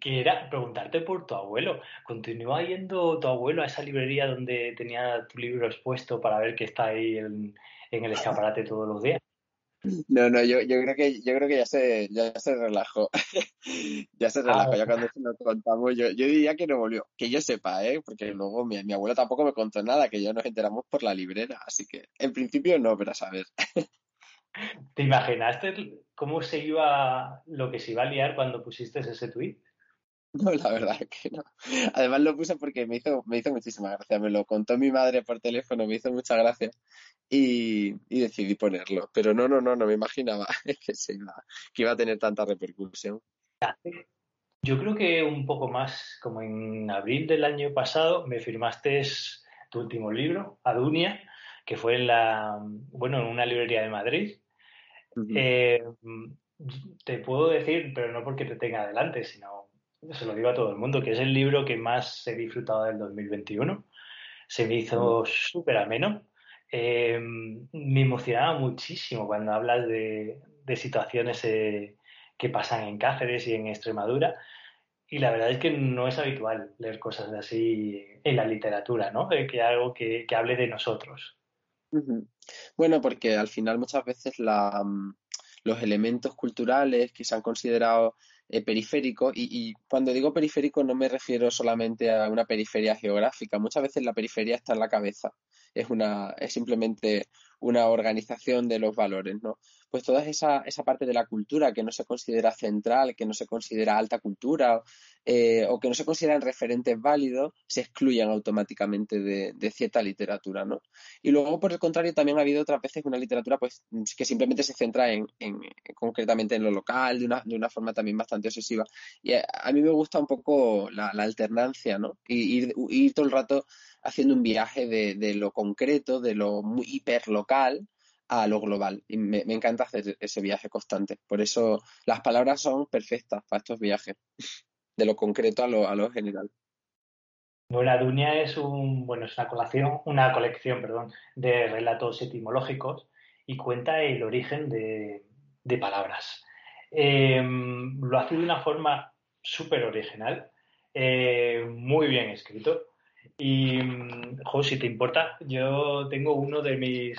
que 0.00 0.20
era 0.20 0.48
preguntarte 0.50 1.00
por 1.00 1.26
tu 1.26 1.34
abuelo. 1.34 1.80
¿Continúa 2.04 2.62
yendo 2.62 3.18
tu 3.18 3.26
abuelo 3.26 3.62
a 3.62 3.66
esa 3.66 3.82
librería 3.82 4.26
donde 4.26 4.74
tenía 4.76 5.26
tu 5.26 5.38
libro 5.38 5.66
expuesto 5.66 6.20
para 6.20 6.38
ver 6.38 6.54
que 6.54 6.64
está 6.64 6.86
ahí 6.86 7.18
en, 7.18 7.54
el 7.90 8.12
escaparate 8.12 8.64
todos 8.64 8.86
los 8.86 9.02
días? 9.02 9.20
No, 10.08 10.28
no, 10.28 10.42
yo, 10.42 10.60
yo 10.60 10.82
creo 10.82 10.94
que 10.96 11.22
yo 11.22 11.34
creo 11.36 11.48
que 11.48 11.56
ya 11.56 11.66
se, 11.66 12.08
ya 12.10 12.32
se 12.38 12.54
relajó. 12.56 13.08
ya 14.18 14.28
se 14.28 14.42
relajó, 14.42 14.74
ya 14.74 14.82
ah. 14.82 14.86
cuando 14.86 15.08
lo 15.14 15.36
contamos, 15.36 15.96
yo, 15.96 16.10
yo 16.10 16.26
diría 16.26 16.56
que 16.56 16.66
no 16.66 16.78
volvió. 16.78 17.06
Que 17.16 17.30
yo 17.30 17.40
sepa, 17.40 17.84
¿eh? 17.84 18.00
Porque 18.04 18.34
luego 18.34 18.66
mi, 18.66 18.82
mi 18.82 18.92
abuelo 18.92 19.14
tampoco 19.14 19.44
me 19.44 19.52
contó 19.52 19.82
nada, 19.82 20.08
que 20.08 20.20
ya 20.20 20.32
nos 20.32 20.44
enteramos 20.44 20.84
por 20.90 21.02
la 21.02 21.14
librera, 21.14 21.60
así 21.64 21.86
que 21.86 22.08
en 22.18 22.32
principio 22.32 22.78
no, 22.78 22.98
pero 22.98 23.12
a 23.12 23.14
saber. 23.14 23.46
¿Te 24.94 25.04
imaginaste 25.04 26.00
cómo 26.14 26.42
se 26.42 26.58
iba, 26.58 27.42
lo 27.46 27.70
que 27.70 27.78
se 27.78 27.92
iba 27.92 28.02
a 28.02 28.10
liar 28.10 28.34
cuando 28.34 28.62
pusiste 28.62 28.98
ese 28.98 29.28
tweet? 29.28 29.56
No, 30.44 30.52
la 30.52 30.70
verdad 30.70 30.98
que 30.98 31.30
no. 31.30 31.42
Además 31.94 32.20
lo 32.20 32.36
puse 32.36 32.56
porque 32.56 32.86
me 32.86 32.96
hizo, 32.96 33.22
me 33.26 33.38
hizo 33.38 33.50
muchísima 33.50 33.90
gracia. 33.90 34.18
Me 34.18 34.30
lo 34.30 34.44
contó 34.44 34.76
mi 34.76 34.92
madre 34.92 35.22
por 35.22 35.40
teléfono, 35.40 35.86
me 35.86 35.96
hizo 35.96 36.12
mucha 36.12 36.36
gracia 36.36 36.70
y, 37.28 37.92
decidí 38.08 38.54
ponerlo. 38.54 39.10
Pero 39.12 39.34
no, 39.34 39.48
no, 39.48 39.60
no, 39.60 39.74
no 39.76 39.86
me 39.86 39.94
imaginaba 39.94 40.46
que, 40.86 40.94
se 40.94 41.14
iba, 41.14 41.34
que 41.72 41.82
iba 41.82 41.92
a 41.92 41.96
tener 41.96 42.18
tanta 42.18 42.44
repercusión. 42.44 43.20
Yo 44.62 44.78
creo 44.78 44.94
que 44.94 45.22
un 45.22 45.46
poco 45.46 45.68
más, 45.68 46.18
como 46.22 46.42
en 46.42 46.90
abril 46.90 47.26
del 47.26 47.44
año 47.44 47.72
pasado, 47.72 48.26
me 48.26 48.40
firmaste 48.40 49.02
tu 49.70 49.80
último 49.80 50.12
libro, 50.12 50.58
Adunia, 50.64 51.20
que 51.64 51.76
fue 51.76 51.96
en 51.96 52.06
la, 52.06 52.58
bueno, 52.60 53.20
en 53.20 53.26
una 53.26 53.46
librería 53.46 53.82
de 53.82 53.90
Madrid. 53.90 54.38
Eh, 55.34 55.82
te 57.04 57.18
puedo 57.18 57.48
decir, 57.48 57.92
pero 57.94 58.12
no 58.12 58.24
porque 58.24 58.44
te 58.44 58.56
tenga 58.56 58.82
adelante, 58.82 59.24
sino 59.24 59.67
se 60.12 60.26
lo 60.26 60.34
digo 60.34 60.48
a 60.48 60.54
todo 60.54 60.70
el 60.70 60.76
mundo, 60.76 61.02
que 61.02 61.12
es 61.12 61.18
el 61.18 61.32
libro 61.32 61.64
que 61.64 61.76
más 61.76 62.26
he 62.26 62.34
disfrutado 62.34 62.84
del 62.84 62.98
2021. 62.98 63.84
Se 64.46 64.66
me 64.66 64.76
hizo 64.76 65.24
súper 65.24 65.76
ameno. 65.76 66.22
Eh, 66.70 67.18
me 67.20 68.02
emocionaba 68.02 68.58
muchísimo 68.58 69.26
cuando 69.26 69.52
hablas 69.52 69.86
de, 69.88 70.40
situaciones 70.76 71.44
eh, 71.44 71.96
que 72.36 72.50
pasan 72.50 72.84
en 72.84 72.98
Cáceres 72.98 73.46
y 73.48 73.54
en 73.54 73.66
Extremadura. 73.66 74.36
Y 75.10 75.18
la 75.18 75.30
verdad 75.30 75.50
es 75.50 75.58
que 75.58 75.70
no 75.70 76.06
es 76.06 76.18
habitual 76.18 76.74
leer 76.78 76.98
cosas 76.98 77.32
así 77.32 78.04
en 78.22 78.36
la 78.36 78.46
literatura, 78.46 79.10
¿no? 79.10 79.28
que 79.28 79.62
algo 79.62 79.94
que, 79.94 80.26
hable 80.36 80.56
de 80.56 80.66
nosotros. 80.66 81.38
Bueno, 82.76 83.00
porque 83.00 83.34
al 83.34 83.48
final 83.48 83.78
muchas 83.78 84.04
veces 84.04 84.38
la, 84.38 84.82
mm, 84.84 85.14
los 85.64 85.82
elementos 85.82 86.34
culturales 86.34 87.12
que 87.12 87.24
se 87.24 87.34
han 87.34 87.42
considerado 87.42 88.16
eh, 88.50 88.62
periférico 88.64 89.30
y, 89.34 89.74
cuando 89.88 90.12
digo 90.12 90.32
periférico 90.32 90.82
no 90.82 90.94
me 90.94 91.08
refiero 91.08 91.50
solamente 91.50 92.10
a 92.10 92.28
una 92.28 92.46
periferia 92.46 92.96
geográfica, 92.96 93.58
muchas 93.58 93.82
veces 93.82 94.04
la 94.04 94.14
periferia 94.14 94.56
está 94.56 94.72
en 94.72 94.80
la 94.80 94.88
cabeza, 94.88 95.32
es, 95.74 95.90
una, 95.90 96.34
es 96.38 96.52
simplemente 96.52 97.28
una 97.60 97.88
organización 97.88 98.68
de 98.68 98.78
los 98.78 98.96
valores, 98.96 99.36
¿no? 99.42 99.58
Pues 99.90 100.02
toda 100.02 100.24
esa, 100.24 100.58
esa 100.60 100.82
parte 100.82 101.06
de 101.06 101.12
la 101.12 101.26
cultura 101.26 101.72
que 101.72 101.82
no 101.82 101.90
se 101.90 102.04
considera 102.04 102.52
central, 102.52 103.14
que 103.14 103.26
no 103.26 103.34
se 103.34 103.46
considera 103.46 103.98
alta 103.98 104.18
cultura 104.18 104.80
eh, 105.30 105.66
o 105.68 105.78
que 105.78 105.88
no 105.88 105.94
se 105.94 106.06
consideran 106.06 106.40
referentes 106.40 106.98
válidos, 106.98 107.52
se 107.66 107.82
excluyen 107.82 108.30
automáticamente 108.30 109.20
de, 109.20 109.70
cierta 109.70 110.00
literatura, 110.00 110.64
¿no? 110.64 110.80
Y 111.20 111.30
luego, 111.30 111.60
por 111.60 111.70
el 111.70 111.78
contrario, 111.78 112.14
también 112.14 112.38
ha 112.38 112.40
habido 112.40 112.62
otras 112.62 112.80
veces 112.80 113.04
una 113.04 113.18
literatura 113.18 113.58
pues, 113.58 113.82
que 114.16 114.24
simplemente 114.24 114.62
se 114.62 114.72
centra 114.72 115.12
en, 115.12 115.26
concretamente 115.94 116.54
en 116.54 116.62
lo 116.62 116.70
local, 116.70 117.18
de 117.18 117.26
una, 117.26 117.42
de 117.44 117.54
una 117.56 117.68
forma 117.68 117.92
también 117.92 118.16
bastante 118.16 118.48
obsesiva. 118.48 118.84
Y 119.22 119.34
a, 119.34 119.70
mí 119.70 119.82
me 119.82 119.90
gusta 119.90 120.18
un 120.18 120.26
poco 120.26 120.88
la, 120.90 121.08
alternancia, 121.10 121.98
¿no? 121.98 122.18
Y 122.26 122.56
ir, 122.56 122.74
ir 122.88 123.12
todo 123.12 123.26
el 123.26 123.32
rato 123.32 123.66
haciendo 124.02 124.32
un 124.32 124.42
viaje 124.42 124.86
de, 124.86 125.34
lo 125.34 125.52
concreto, 125.52 126.20
de 126.22 126.34
lo 126.36 126.62
muy 126.62 126.86
hiperlocal 126.88 127.86
a 128.28 128.46
lo 128.46 128.62
global. 128.62 129.04
Y 129.06 129.18
me, 129.18 129.42
encanta 129.46 129.84
hacer 129.84 130.16
ese 130.20 130.40
viaje 130.40 130.70
constante. 130.70 131.18
Por 131.26 131.42
eso 131.42 131.82
las 132.06 132.22
palabras 132.22 132.62
son 132.62 132.86
perfectas 132.86 133.42
para 133.46 133.58
estos 133.58 133.78
viajes, 133.78 134.16
de 134.98 135.06
lo 135.06 135.16
concreto 135.16 135.64
a 135.64 135.68
lo, 135.68 135.88
a 135.88 135.94
lo 135.94 136.10
general. 136.10 136.50
Buena 137.70 137.98
Dunia 137.98 138.42
es 138.42 138.56
un 138.56 139.06
bueno 139.06 139.26
es 139.26 139.38
una 139.38 139.48
colección, 139.48 140.00
una 140.06 140.32
colección 140.32 140.80
perdón, 140.82 141.12
de 141.36 141.68
relatos 141.68 142.20
etimológicos 142.20 143.06
y 143.46 143.56
cuenta 143.56 144.02
el 144.02 144.22
origen 144.22 144.68
de, 144.68 145.22
palabras. 145.78 146.42
Eh, 146.90 147.42
lo 147.42 148.18
hace 148.18 148.36
de 148.36 148.42
una 148.42 148.60
forma 148.60 149.12
súper 149.42 149.84
original, 149.84 150.50
eh, 150.94 151.64
muy 151.68 152.08
bien 152.08 152.30
escrito. 152.30 152.86
Y, 153.36 153.78
jo, 154.44 154.62
si 154.62 154.78
te 154.78 154.86
importa, 154.86 155.36
yo 155.40 156.08
tengo 156.08 156.34
uno 156.34 156.62
de 156.62 156.76
mis 156.76 157.18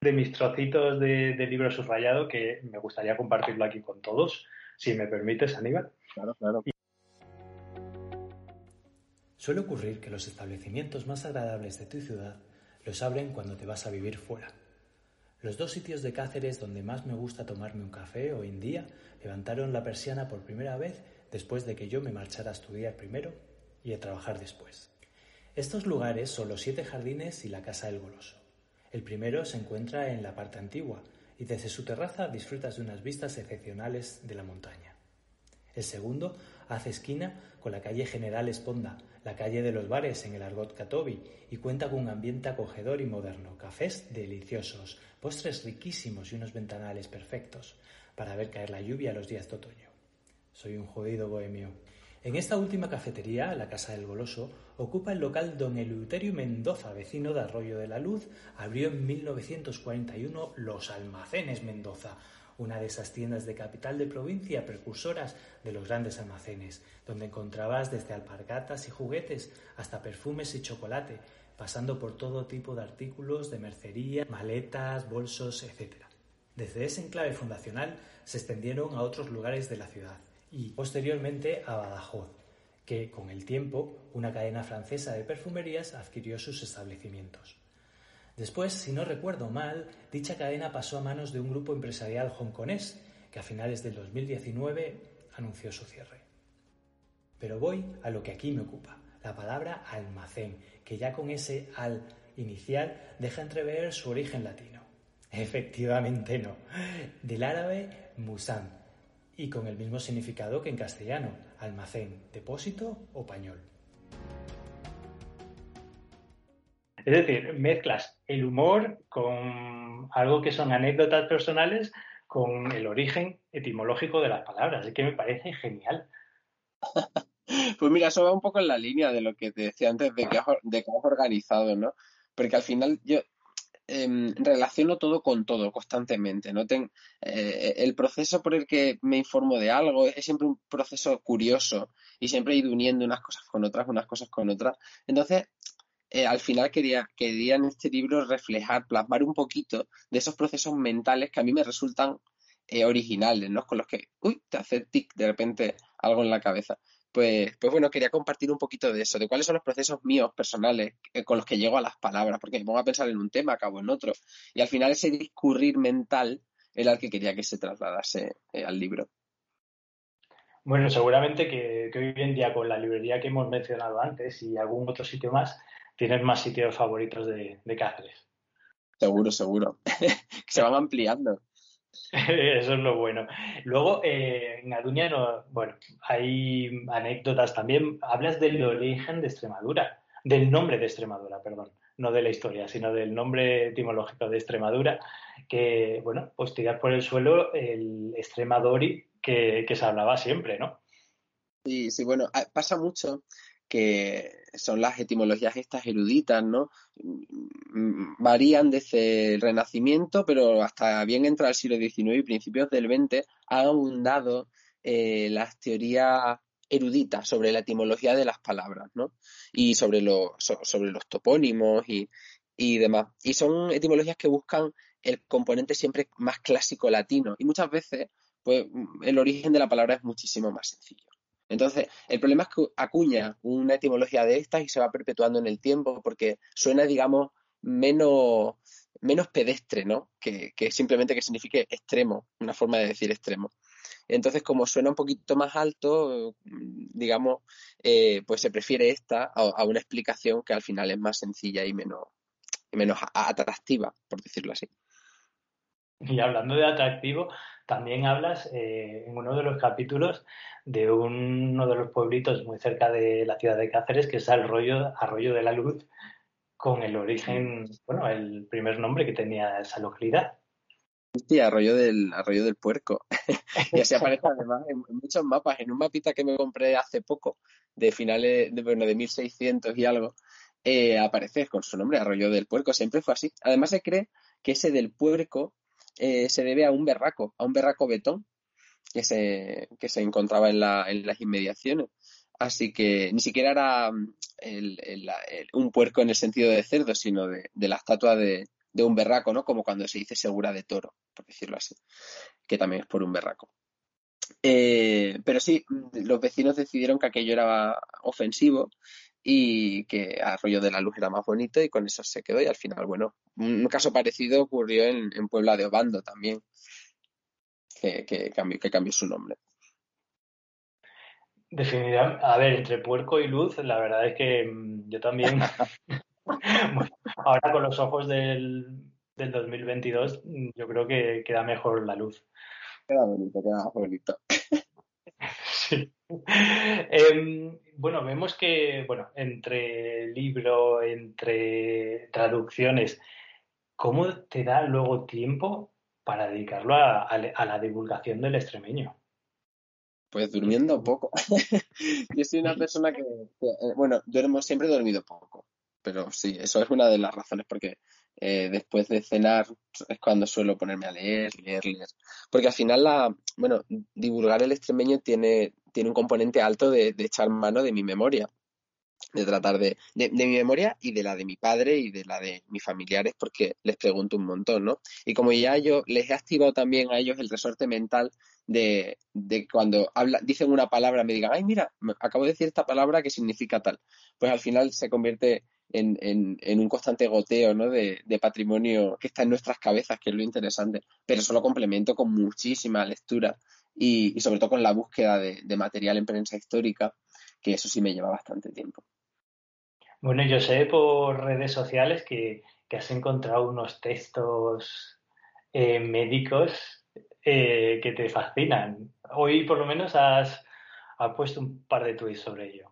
de 0.00 0.12
mis 0.12 0.32
trocitos 0.32 0.98
de 0.98 1.46
libro 1.46 1.70
subrayado 1.70 2.26
que 2.26 2.60
me 2.62 2.78
gustaría 2.78 3.18
compartirlo 3.18 3.66
aquí 3.66 3.82
con 3.82 4.00
todos, 4.00 4.46
si 4.80 4.94
me 4.94 5.06
permites, 5.06 5.54
Aníbal. 5.56 5.92
Claro, 6.14 6.34
claro. 6.36 6.64
Suele 9.36 9.60
ocurrir 9.60 10.00
que 10.00 10.08
los 10.08 10.26
establecimientos 10.26 11.06
más 11.06 11.26
agradables 11.26 11.78
de 11.78 11.84
tu 11.84 12.00
ciudad 12.00 12.36
los 12.86 13.02
abren 13.02 13.34
cuando 13.34 13.58
te 13.58 13.66
vas 13.66 13.86
a 13.86 13.90
vivir 13.90 14.16
fuera. 14.16 14.48
Los 15.42 15.58
dos 15.58 15.72
sitios 15.72 16.00
de 16.00 16.14
Cáceres 16.14 16.60
donde 16.60 16.82
más 16.82 17.04
me 17.04 17.12
gusta 17.12 17.44
tomarme 17.44 17.84
un 17.84 17.90
café 17.90 18.32
hoy 18.32 18.48
en 18.48 18.60
día 18.60 18.86
levantaron 19.22 19.74
la 19.74 19.84
persiana 19.84 20.28
por 20.28 20.40
primera 20.40 20.78
vez 20.78 21.02
después 21.30 21.66
de 21.66 21.76
que 21.76 21.88
yo 21.88 22.00
me 22.00 22.12
marchara 22.12 22.48
a 22.48 22.54
estudiar 22.54 22.96
primero 22.96 23.34
y 23.84 23.92
a 23.92 24.00
trabajar 24.00 24.40
después. 24.40 24.90
Estos 25.56 25.84
lugares 25.84 26.30
son 26.30 26.48
los 26.48 26.62
Siete 26.62 26.84
Jardines 26.84 27.44
y 27.44 27.50
la 27.50 27.60
Casa 27.60 27.88
del 27.88 28.00
Goloso. 28.00 28.36
El 28.92 29.02
primero 29.02 29.44
se 29.44 29.58
encuentra 29.58 30.10
en 30.10 30.22
la 30.22 30.34
parte 30.34 30.58
antigua 30.58 31.02
y 31.40 31.46
desde 31.46 31.70
su 31.70 31.84
terraza 31.84 32.28
disfrutas 32.28 32.76
de 32.76 32.82
unas 32.82 33.02
vistas 33.02 33.38
excepcionales 33.38 34.20
de 34.24 34.34
la 34.34 34.42
montaña. 34.42 34.94
El 35.74 35.82
segundo 35.82 36.36
hace 36.68 36.90
esquina 36.90 37.40
con 37.60 37.72
la 37.72 37.80
calle 37.80 38.04
General 38.04 38.46
Esponda, 38.46 38.98
la 39.24 39.36
calle 39.36 39.62
de 39.62 39.72
los 39.72 39.88
bares 39.88 40.26
en 40.26 40.34
el 40.34 40.42
Argot 40.42 40.74
Catobi, 40.74 41.22
y 41.50 41.56
cuenta 41.56 41.88
con 41.88 42.00
un 42.00 42.08
ambiente 42.10 42.50
acogedor 42.50 43.00
y 43.00 43.06
moderno, 43.06 43.56
cafés 43.56 44.12
deliciosos, 44.12 44.98
postres 45.18 45.64
riquísimos 45.64 46.30
y 46.30 46.36
unos 46.36 46.52
ventanales 46.52 47.08
perfectos 47.08 47.74
para 48.14 48.36
ver 48.36 48.50
caer 48.50 48.68
la 48.68 48.82
lluvia 48.82 49.14
los 49.14 49.26
días 49.26 49.48
de 49.48 49.56
otoño. 49.56 49.88
Soy 50.52 50.76
un 50.76 50.86
jodido 50.86 51.28
bohemio. 51.28 51.70
En 52.22 52.36
esta 52.36 52.58
última 52.58 52.90
cafetería, 52.90 53.54
la 53.54 53.70
Casa 53.70 53.92
del 53.92 54.04
Goloso, 54.04 54.50
ocupa 54.76 55.12
el 55.12 55.20
local 55.20 55.56
don 55.56 55.78
Eleuterio 55.78 56.34
Mendoza, 56.34 56.92
vecino 56.92 57.32
de 57.32 57.40
Arroyo 57.40 57.78
de 57.78 57.88
la 57.88 57.98
Luz, 57.98 58.28
abrió 58.58 58.88
en 58.88 59.06
1941 59.06 60.52
Los 60.56 60.90
Almacenes 60.90 61.62
Mendoza, 61.62 62.18
una 62.58 62.78
de 62.78 62.88
esas 62.88 63.14
tiendas 63.14 63.46
de 63.46 63.54
capital 63.54 63.96
de 63.96 64.04
provincia 64.04 64.66
precursoras 64.66 65.34
de 65.64 65.72
los 65.72 65.88
grandes 65.88 66.18
almacenes, 66.18 66.82
donde 67.06 67.24
encontrabas 67.24 67.90
desde 67.90 68.12
alpargatas 68.12 68.86
y 68.86 68.90
juguetes 68.90 69.50
hasta 69.78 70.02
perfumes 70.02 70.54
y 70.54 70.60
chocolate, 70.60 71.20
pasando 71.56 71.98
por 71.98 72.18
todo 72.18 72.44
tipo 72.44 72.74
de 72.74 72.82
artículos 72.82 73.50
de 73.50 73.60
mercería, 73.60 74.26
maletas, 74.28 75.08
bolsos, 75.08 75.62
etc. 75.62 75.94
Desde 76.54 76.84
ese 76.84 77.00
enclave 77.00 77.32
fundacional 77.32 77.96
se 78.26 78.36
extendieron 78.36 78.94
a 78.94 79.00
otros 79.00 79.30
lugares 79.30 79.70
de 79.70 79.78
la 79.78 79.86
ciudad 79.86 80.18
y 80.50 80.72
posteriormente 80.72 81.62
a 81.66 81.76
Badajoz, 81.76 82.28
que 82.84 83.10
con 83.10 83.30
el 83.30 83.44
tiempo 83.44 84.10
una 84.14 84.32
cadena 84.32 84.64
francesa 84.64 85.14
de 85.14 85.24
perfumerías 85.24 85.94
adquirió 85.94 86.38
sus 86.38 86.62
establecimientos. 86.62 87.56
Después, 88.36 88.72
si 88.72 88.92
no 88.92 89.04
recuerdo 89.04 89.50
mal, 89.50 89.88
dicha 90.10 90.36
cadena 90.36 90.72
pasó 90.72 90.98
a 90.98 91.02
manos 91.02 91.32
de 91.32 91.40
un 91.40 91.50
grupo 91.50 91.72
empresarial 91.72 92.32
hongkonés 92.36 93.00
que 93.30 93.38
a 93.38 93.42
finales 93.42 93.82
del 93.82 93.94
2019 93.94 94.96
anunció 95.36 95.70
su 95.70 95.84
cierre. 95.84 96.20
Pero 97.38 97.58
voy 97.58 97.84
a 98.02 98.10
lo 98.10 98.22
que 98.22 98.32
aquí 98.32 98.52
me 98.52 98.62
ocupa, 98.62 98.98
la 99.22 99.34
palabra 99.34 99.84
almacén, 99.90 100.56
que 100.84 100.98
ya 100.98 101.12
con 101.12 101.30
ese 101.30 101.68
al 101.76 102.02
inicial 102.36 103.14
deja 103.18 103.42
entrever 103.42 103.92
su 103.92 104.10
origen 104.10 104.42
latino. 104.42 104.80
Efectivamente 105.30 106.38
no, 106.38 106.56
del 107.22 107.42
árabe 107.42 107.88
musan, 108.16 108.79
y 109.40 109.48
con 109.48 109.66
el 109.66 109.78
mismo 109.78 109.98
significado 109.98 110.60
que 110.60 110.68
en 110.68 110.76
castellano, 110.76 111.30
almacén, 111.58 112.20
depósito 112.30 112.98
o 113.14 113.24
pañol. 113.24 113.58
Es 116.98 117.06
decir, 117.06 117.54
mezclas 117.54 118.20
el 118.26 118.44
humor 118.44 119.02
con 119.08 120.10
algo 120.12 120.42
que 120.42 120.52
son 120.52 120.72
anécdotas 120.72 121.26
personales 121.26 121.90
con 122.26 122.70
el 122.72 122.86
origen 122.86 123.40
etimológico 123.50 124.20
de 124.20 124.28
las 124.28 124.42
palabras. 124.44 124.86
Es 124.86 124.92
que 124.92 125.04
me 125.04 125.12
parece 125.12 125.52
genial. 125.54 126.08
Pues 127.80 127.90
mira, 127.90 128.06
eso 128.08 128.22
va 128.22 128.32
un 128.32 128.40
poco 128.40 128.60
en 128.60 128.68
la 128.68 128.78
línea 128.78 129.10
de 129.10 129.20
lo 129.20 129.34
que 129.34 129.50
te 129.50 129.62
decía 129.62 129.90
antes 129.90 130.14
de 130.14 130.28
que 130.28 130.38
has, 130.38 130.46
de 130.62 130.84
organizado, 130.86 131.74
¿no? 131.74 131.94
Porque 132.36 132.54
al 132.54 132.62
final 132.62 133.00
yo 133.02 133.22
em, 133.90 134.34
relaciono 134.36 134.98
todo 134.98 135.22
con 135.22 135.44
todo 135.44 135.72
constantemente. 135.72 136.50
Eh, 137.20 137.74
el 137.76 137.94
proceso 137.94 138.42
por 138.42 138.54
el 138.54 138.66
que 138.66 138.98
me 139.02 139.18
informo 139.18 139.58
de 139.58 139.70
algo 139.70 140.06
es 140.06 140.24
siempre 140.24 140.46
un 140.46 140.60
proceso 140.68 141.20
curioso 141.20 141.90
y 142.18 142.28
siempre 142.28 142.54
he 142.54 142.58
ido 142.58 142.72
uniendo 142.72 143.04
unas 143.04 143.20
cosas 143.20 143.42
con 143.44 143.64
otras, 143.64 143.88
unas 143.88 144.06
cosas 144.06 144.28
con 144.28 144.48
otras. 144.48 144.76
Entonces, 145.06 145.48
eh, 146.10 146.26
al 146.26 146.40
final 146.40 146.70
quería, 146.70 147.08
quería 147.16 147.56
en 147.56 147.66
este 147.66 147.88
libro 147.90 148.24
reflejar, 148.24 148.86
plasmar 148.86 149.22
un 149.22 149.34
poquito 149.34 149.88
de 150.10 150.18
esos 150.18 150.34
procesos 150.36 150.74
mentales 150.74 151.30
que 151.30 151.40
a 151.40 151.44
mí 151.44 151.52
me 151.52 151.64
resultan 151.64 152.18
eh, 152.66 152.84
originales, 152.84 153.50
¿no? 153.50 153.66
Con 153.66 153.78
los 153.78 153.86
que, 153.86 154.08
uy, 154.20 154.42
te 154.48 154.58
hace 154.58 154.80
tic 154.82 155.12
de 155.14 155.26
repente 155.26 155.76
algo 155.98 156.22
en 156.22 156.30
la 156.30 156.40
cabeza. 156.40 156.78
Pues, 157.12 157.56
pues 157.58 157.72
bueno, 157.72 157.90
quería 157.90 158.10
compartir 158.10 158.52
un 158.52 158.58
poquito 158.58 158.92
de 158.92 159.02
eso, 159.02 159.18
de 159.18 159.26
cuáles 159.26 159.46
son 159.46 159.54
los 159.54 159.64
procesos 159.64 159.98
míos 160.04 160.30
personales 160.36 160.94
eh, 161.12 161.24
con 161.24 161.38
los 161.38 161.46
que 161.46 161.58
llego 161.58 161.76
a 161.76 161.80
las 161.80 161.96
palabras, 161.96 162.38
porque 162.40 162.58
me 162.58 162.64
pongo 162.64 162.78
a 162.78 162.84
pensar 162.84 163.08
en 163.08 163.18
un 163.18 163.30
tema, 163.30 163.54
acabo 163.54 163.80
en 163.80 163.90
otro. 163.90 164.12
Y 164.54 164.60
al 164.60 164.68
final 164.68 164.92
ese 164.92 165.10
discurrir 165.10 165.76
mental 165.76 166.40
era 166.74 166.92
el 166.92 166.98
que 166.98 167.10
quería 167.10 167.34
que 167.34 167.42
se 167.42 167.58
trasladase 167.58 168.36
al 168.64 168.78
libro. 168.78 169.08
Bueno, 170.64 170.90
seguramente 170.90 171.48
que, 171.48 171.90
hoy 171.94 172.14
en 172.16 172.34
día 172.34 172.52
con 172.52 172.68
la 172.68 172.78
librería 172.78 173.20
que 173.20 173.28
hemos 173.28 173.48
mencionado 173.48 174.00
antes 174.00 174.42
y 174.42 174.56
algún 174.56 174.88
otro 174.88 175.04
sitio 175.04 175.32
más, 175.32 175.58
tienes 175.96 176.22
más 176.22 176.42
sitios 176.42 176.76
favoritos 176.76 177.26
de, 177.26 177.60
Cáceres. 177.78 178.28
Seguro, 178.98 179.30
seguro. 179.30 179.78
se 180.46 180.62
van 180.62 180.74
ampliando. 180.74 181.40
Eso 182.12 182.74
es 182.74 182.78
lo 182.78 182.96
bueno. 182.96 183.26
Luego, 183.64 184.00
eh, 184.04 184.60
en 184.62 184.72
Aduña, 184.72 185.08
no, 185.08 185.44
bueno, 185.50 185.74
hay 186.02 186.70
anécdotas 186.88 187.54
también. 187.54 187.98
Hablas 188.02 188.40
del 188.40 188.62
origen 188.62 189.20
de 189.20 189.28
Extremadura, 189.28 190.02
del 190.24 190.50
nombre 190.50 190.78
de 190.78 190.86
Extremadura, 190.86 191.42
perdón, 191.42 191.70
no 191.98 192.12
de 192.12 192.22
la 192.22 192.30
historia, 192.30 192.68
sino 192.68 192.92
del 192.92 193.14
nombre 193.14 193.68
etimológico 193.68 194.28
de 194.28 194.38
Extremadura, 194.38 195.00
que, 195.48 196.00
bueno, 196.02 196.32
pues 196.36 196.54
tiras 196.54 196.80
por 196.80 196.92
el 196.92 197.02
suelo 197.02 197.52
el 197.52 198.14
Extremadori 198.16 199.06
que, 199.20 199.66
se 199.68 199.84
hablaba 199.84 200.16
siempre, 200.16 200.58
¿no? 200.58 200.80
Sí, 201.64 201.90
sí, 201.90 202.04
bueno, 202.04 202.28
pasa 202.52 202.78
mucho 202.78 203.22
que 203.70 204.42
son 204.52 204.80
las 204.80 204.98
etimologías 204.98 205.56
estas 205.56 205.86
eruditas, 205.86 206.44
¿no? 206.44 206.70
Varían 208.18 208.68
desde 208.68 209.34
el 209.34 209.40
Renacimiento, 209.40 210.26
pero 210.26 210.62
hasta 210.62 211.04
bien 211.04 211.24
entra 211.24 211.48
el 211.48 211.54
siglo 211.54 211.76
XIX 211.76 212.18
y 212.18 212.22
principios 212.22 212.68
del 212.68 212.86
XX 212.86 213.24
han 213.46 213.66
abundado 213.66 214.48
eh, 214.82 215.28
las 215.30 215.58
teorías 215.60 216.38
eruditas 216.68 217.28
sobre 217.28 217.52
la 217.52 217.60
etimología 217.60 218.16
de 218.16 218.24
las 218.24 218.40
palabras, 218.40 218.90
¿no? 218.94 219.12
Y 219.52 219.76
sobre, 219.76 220.04
sobre 220.38 220.90
los 220.90 221.06
topónimos 221.08 221.88
y, 221.88 222.10
y 222.56 222.78
demás. 222.78 223.06
Y 223.22 223.34
son 223.34 223.70
etimologías 223.70 224.16
que 224.16 224.28
buscan 224.28 224.72
el 225.02 225.22
componente 225.22 225.74
siempre 225.74 226.08
más 226.18 226.40
clásico 226.40 226.90
latino. 226.90 227.36
Y 227.38 227.44
muchas 227.44 227.70
veces, 227.70 228.08
pues, 228.42 228.66
el 229.02 229.18
origen 229.18 229.52
de 229.52 229.60
la 229.60 229.68
palabra 229.68 229.94
es 229.94 230.02
muchísimo 230.02 230.50
más 230.50 230.68
sencillo. 230.70 231.09
Entonces, 231.50 231.88
el 232.08 232.20
problema 232.20 232.44
es 232.44 232.48
que 232.48 232.62
acuña 232.76 233.36
una 233.42 233.74
etimología 233.74 234.24
de 234.24 234.38
estas 234.38 234.62
y 234.62 234.68
se 234.68 234.78
va 234.78 234.92
perpetuando 234.92 235.40
en 235.40 235.48
el 235.48 235.58
tiempo 235.58 236.00
porque 236.00 236.38
suena, 236.54 236.84
digamos, 236.84 237.32
menos, 237.60 238.54
menos 239.00 239.26
pedestre, 239.28 239.84
¿no? 239.84 240.10
Que, 240.20 240.52
simplemente 240.70 241.12
que 241.12 241.22
signifique 241.22 241.66
extremo, 241.68 242.28
una 242.38 242.54
forma 242.54 242.78
de 242.78 242.86
decir 242.86 243.10
extremo. 243.10 243.50
Entonces, 244.06 244.44
como 244.44 244.64
suena 244.64 244.90
un 244.90 244.94
poquito 244.94 245.34
más 245.34 245.56
alto, 245.56 246.36
digamos, 246.44 247.42
eh, 247.82 248.22
pues 248.24 248.40
se 248.40 248.52
prefiere 248.52 248.90
esta 248.90 249.24
a, 249.24 249.64
una 249.64 249.80
explicación 249.80 250.42
que 250.42 250.54
al 250.54 250.62
final 250.62 250.92
es 250.92 250.98
más 250.98 251.18
sencilla 251.18 251.64
y 251.64 251.72
menos, 251.72 252.04
y 252.70 252.76
menos 252.76 252.98
atractiva, 253.12 253.92
por 254.08 254.22
decirlo 254.22 254.52
así. 254.52 254.68
Y 255.98 256.20
hablando 256.20 256.54
de 256.54 256.64
atractivo, 256.64 257.28
también 257.70 258.04
hablas 258.04 258.50
eh, 258.52 259.04
en 259.06 259.16
uno 259.16 259.36
de 259.36 259.44
los 259.44 259.56
capítulos 259.56 260.26
de 260.64 260.90
uno 260.90 261.68
de 261.68 261.76
los 261.76 261.92
pueblitos 261.92 262.44
muy 262.44 262.58
cerca 262.58 262.90
de 262.90 263.24
la 263.24 263.38
ciudad 263.38 263.56
de 263.56 263.70
Cáceres, 263.70 264.08
que 264.08 264.16
es 264.16 264.28
Arroyo, 264.28 264.92
Arroyo 264.98 265.32
de 265.32 265.42
la 265.44 265.52
Luz, 265.52 265.86
con 266.56 266.82
el 266.82 266.96
origen, 266.96 267.70
bueno, 267.86 268.08
el 268.08 268.48
primer 268.50 268.80
nombre 268.80 269.06
que 269.06 269.12
tenía 269.12 269.60
esa 269.60 269.78
localidad. 269.78 270.32
Sí, 271.28 271.38
Arroyo 271.38 271.76
del, 271.76 272.12
Arroyo 272.12 272.44
del 272.44 272.56
Puerco. 272.56 273.06
y 273.72 273.80
así 273.80 273.94
aparece 273.94 274.26
además 274.26 274.64
en, 274.68 274.82
muchos 274.88 275.22
mapas. 275.22 275.60
En 275.60 275.70
un 275.70 275.78
mapita 275.78 276.12
que 276.12 276.24
me 276.24 276.36
compré 276.36 276.76
hace 276.76 277.02
poco, 277.02 277.38
de 277.76 277.92
finales 277.92 278.52
de, 278.52 278.62
bueno, 278.62 278.84
de 278.84 278.96
1600 278.96 279.78
y 279.78 279.84
algo, 279.84 280.16
eh, 280.64 280.98
aparece 280.98 281.46
con 281.46 281.62
su 281.62 281.76
nombre, 281.76 281.98
Arroyo 281.98 282.30
del 282.30 282.46
Puerco. 282.46 282.72
Siempre 282.72 283.00
fue 283.00 283.14
así. 283.14 283.32
Además 283.42 283.70
se 283.70 283.80
cree 283.80 284.08
que 284.42 284.52
ese 284.52 284.72
del 284.72 284.90
Puerco 284.90 285.54
eh, 286.00 286.30
se 286.30 286.42
debe 286.44 286.64
a 286.64 286.70
un 286.70 286.84
berraco, 286.86 287.34
a 287.36 287.44
un 287.44 287.52
berraco 287.52 287.86
betón 287.86 288.24
que 288.92 289.04
se, 289.04 289.68
que 289.78 289.88
se 289.90 290.00
encontraba 290.00 290.48
en, 290.48 290.58
la, 290.58 290.90
en 290.90 291.06
las 291.06 291.20
inmediaciones. 291.20 291.88
Así 292.38 292.72
que 292.72 293.12
ni 293.12 293.20
siquiera 293.20 293.50
era 293.50 293.92
mm, 293.92 294.14
un 295.52 295.70
puerco 295.70 296.00
en 296.00 296.08
el 296.08 296.16
sentido 296.16 296.50
de 296.50 296.62
cerdo, 296.62 296.94
sino 296.94 297.26
de, 297.26 297.50
de 297.52 297.68
la 297.68 297.76
estatua 297.76 298.16
de, 298.16 298.48
de 298.72 298.82
un 298.82 298.94
berraco, 298.94 299.34
¿no? 299.34 299.44
Como 299.44 299.62
cuando 299.62 299.86
se 299.86 299.98
dice 299.98 300.16
segura 300.16 300.52
de 300.52 300.62
toro, 300.62 300.94
por 301.14 301.26
decirlo 301.26 301.58
así, 301.58 301.74
que 302.46 302.56
también 302.56 302.82
es 302.82 302.88
por 302.88 303.02
un 303.02 303.12
berraco. 303.12 303.50
Eh, 304.42 305.18
pero 305.22 305.38
sí, 305.38 305.64
los 305.92 306.20
vecinos 306.20 306.56
decidieron 306.56 306.98
que 306.98 307.08
aquello 307.08 307.34
era 307.34 307.78
ofensivo 308.02 308.70
y 309.22 309.84
que 309.84 310.20
Arroyo 310.22 310.60
de 310.60 310.70
la 310.70 310.80
Luz 310.80 310.96
era 310.96 311.10
más 311.10 311.24
bonito 311.26 311.60
y 311.62 311.68
con 311.68 311.86
eso 311.86 312.02
se 312.02 312.22
quedó 312.22 312.40
y 312.40 312.46
al 312.46 312.56
final, 312.56 312.86
bueno, 312.86 313.14
un 313.36 313.66
caso 313.66 313.92
parecido 313.92 314.42
ocurrió 314.42 314.84
en, 314.84 315.28
Puebla 315.28 315.56
de 315.56 315.66
Obando 315.66 316.02
también, 316.02 316.40
que, 317.80 318.04
que, 318.04 318.30
cambió, 318.30 318.58
que 318.58 318.70
cambió 318.70 318.92
su 318.92 319.06
nombre. 319.06 319.36
Definitivamente, 321.50 322.24
a 322.24 322.38
ver, 322.38 322.54
entre 322.54 322.78
puerco 322.78 323.18
y 323.18 323.26
luz, 323.26 323.58
la 323.58 323.80
verdad 323.80 324.06
es 324.06 324.16
que 324.16 324.44
mm, 324.44 324.88
yo 324.88 325.00
también 325.00 325.40
ahora 327.16 327.52
con 327.52 327.62
los 327.62 327.78
ojos 327.80 328.06
del, 328.06 328.66
del 329.16 329.32
2022, 329.32 330.22
yo 330.54 330.68
creo 330.68 330.86
que 330.86 331.24
queda 331.26 331.42
mejor 331.42 331.84
la 331.86 331.96
luz. 331.96 332.24
Queda 332.86 333.04
bonito, 333.04 333.42
queda 333.42 333.70
bonito. 333.74 334.18
sí. 335.52 335.92
Em, 336.08 337.58
bueno, 337.76 338.04
vemos 338.04 338.34
que, 338.34 338.84
bueno, 338.86 339.08
entre 339.14 340.08
libro, 340.08 340.82
entre 340.82 342.08
traducciones, 342.12 343.00
¿cómo 343.76 344.24
te 344.24 344.44
da 344.44 344.62
luego 344.62 345.06
tiempo 345.06 345.72
para 346.04 346.28
dedicarlo 346.28 346.74
a, 346.74 347.16
la 347.18 347.58
divulgación 347.58 348.20
del 348.20 348.34
extremeño? 348.34 348.96
Pues 350.10 350.32
durmiendo 350.32 350.82
poco. 350.82 351.10
Yo 352.16 352.24
soy 352.24 352.40
una 352.40 352.56
persona 352.56 352.92
que, 352.92 353.00
eh, 353.02 353.74
bueno, 353.76 354.02
duermo, 354.06 354.42
siempre 354.42 354.66
he 354.66 354.70
dormido 354.70 355.02
poco 355.02 355.46
pero 355.82 356.10
sí, 356.10 356.36
eso 356.40 356.62
es 356.62 356.70
una 356.70 356.88
de 356.88 356.98
las 356.98 357.14
razones 357.14 357.46
porque 357.48 357.78
eh, 358.20 358.50
después 358.52 358.88
de 358.88 359.02
cenar 359.02 359.46
es 359.88 359.98
cuando 359.98 360.26
suelo 360.26 360.58
ponerme 360.58 360.86
a 360.86 360.92
leer, 360.92 361.32
leer, 361.42 361.64
leer. 361.64 361.88
Porque 362.30 362.48
al 362.48 362.52
final, 362.52 362.84
la, 362.84 363.16
bueno, 363.36 363.64
divulgar 363.94 364.42
el 364.42 364.52
extremeño 364.52 364.98
tiene, 364.98 365.54
tiene 365.72 365.88
un 365.88 365.94
componente 365.94 366.42
alto 366.42 366.70
de, 366.70 366.94
echar 366.98 367.30
mano 367.30 367.62
de 367.62 367.72
mi 367.72 367.82
memoria, 367.82 368.28
de 369.14 369.24
tratar 369.24 369.58
de, 369.58 369.78
de, 369.94 370.10
mi 370.10 370.26
memoria 370.26 370.76
y 370.82 370.92
de 370.92 371.02
la 371.02 371.16
de 371.16 371.24
mi 371.24 371.36
padre 371.36 371.78
y 371.78 371.90
de 371.90 372.04
la 372.04 372.20
de 372.20 372.44
mis 372.48 372.62
familiares, 372.62 373.14
porque 373.18 373.56
les 373.62 373.78
pregunto 373.78 374.18
un 374.18 374.26
montón, 374.26 374.66
¿no? 374.66 374.80
Y 375.06 375.14
como 375.14 375.32
ya 375.32 375.56
yo 375.56 375.82
les 375.86 376.10
he 376.10 376.14
activado 376.14 376.52
también 376.52 376.92
a 376.92 376.98
ellos 376.98 377.18
el 377.18 377.30
resorte 377.30 377.66
mental 377.66 378.10
de, 378.46 378.98
de 379.14 379.48
cuando 379.48 379.90
habla, 379.94 380.20
dicen 380.22 380.52
una 380.52 380.68
palabra, 380.68 381.04
me 381.04 381.14
digan, 381.14 381.30
ay, 381.32 381.42
mira, 381.42 381.72
acabo 382.00 382.24
de 382.24 382.32
decir 382.32 382.48
esta 382.48 382.66
palabra 382.66 383.02
que 383.02 383.08
significa 383.08 383.60
tal. 383.60 383.80
Pues 384.18 384.30
al 384.30 384.40
final 384.40 384.72
se 384.72 384.90
convierte 384.90 385.44
en, 385.72 386.60
un 386.60 386.68
constante 386.68 387.06
goteo 387.06 387.54
¿no? 387.54 387.70
de, 387.70 388.18
patrimonio 388.20 388.96
que 388.98 389.08
está 389.08 389.22
en 389.22 389.30
nuestras 389.30 389.58
cabezas, 389.58 389.98
que 389.98 390.10
es 390.10 390.16
lo 390.16 390.22
interesante, 390.22 390.82
pero 391.06 391.20
eso 391.20 391.32
lo 391.32 391.42
complemento 391.42 391.94
con 391.94 392.12
muchísima 392.12 392.84
lectura 392.84 393.36
y, 393.74 394.18
sobre 394.20 394.38
todo 394.38 394.50
con 394.50 394.62
la 394.62 394.72
búsqueda 394.72 395.18
de, 395.18 395.56
material 395.56 395.96
en 395.96 396.06
prensa 396.06 396.36
histórica, 396.36 396.94
que 397.40 397.54
eso 397.54 397.68
sí 397.68 397.80
me 397.80 397.94
lleva 397.94 398.10
bastante 398.10 398.50
tiempo. 398.50 398.82
Bueno, 400.00 400.22
yo 400.24 400.40
sé 400.40 400.66
por 400.66 401.24
redes 401.24 401.52
sociales 401.52 402.04
que, 402.04 402.42
has 402.72 402.90
encontrado 402.92 403.50
unos 403.50 403.80
textos 403.80 405.00
eh, 405.52 405.80
médicos 405.80 406.86
eh, 407.24 407.80
que 407.82 407.92
te 407.92 408.08
fascinan. 408.08 408.92
Hoy 409.10 409.44
por 409.44 409.58
lo 409.58 409.66
menos 409.66 409.96
has, 409.96 410.44
has 410.98 411.14
puesto 411.16 411.40
un 411.40 411.64
par 411.66 411.82
de 411.82 411.94
tweets 411.94 412.20
sobre 412.20 412.48
ello. 412.48 412.69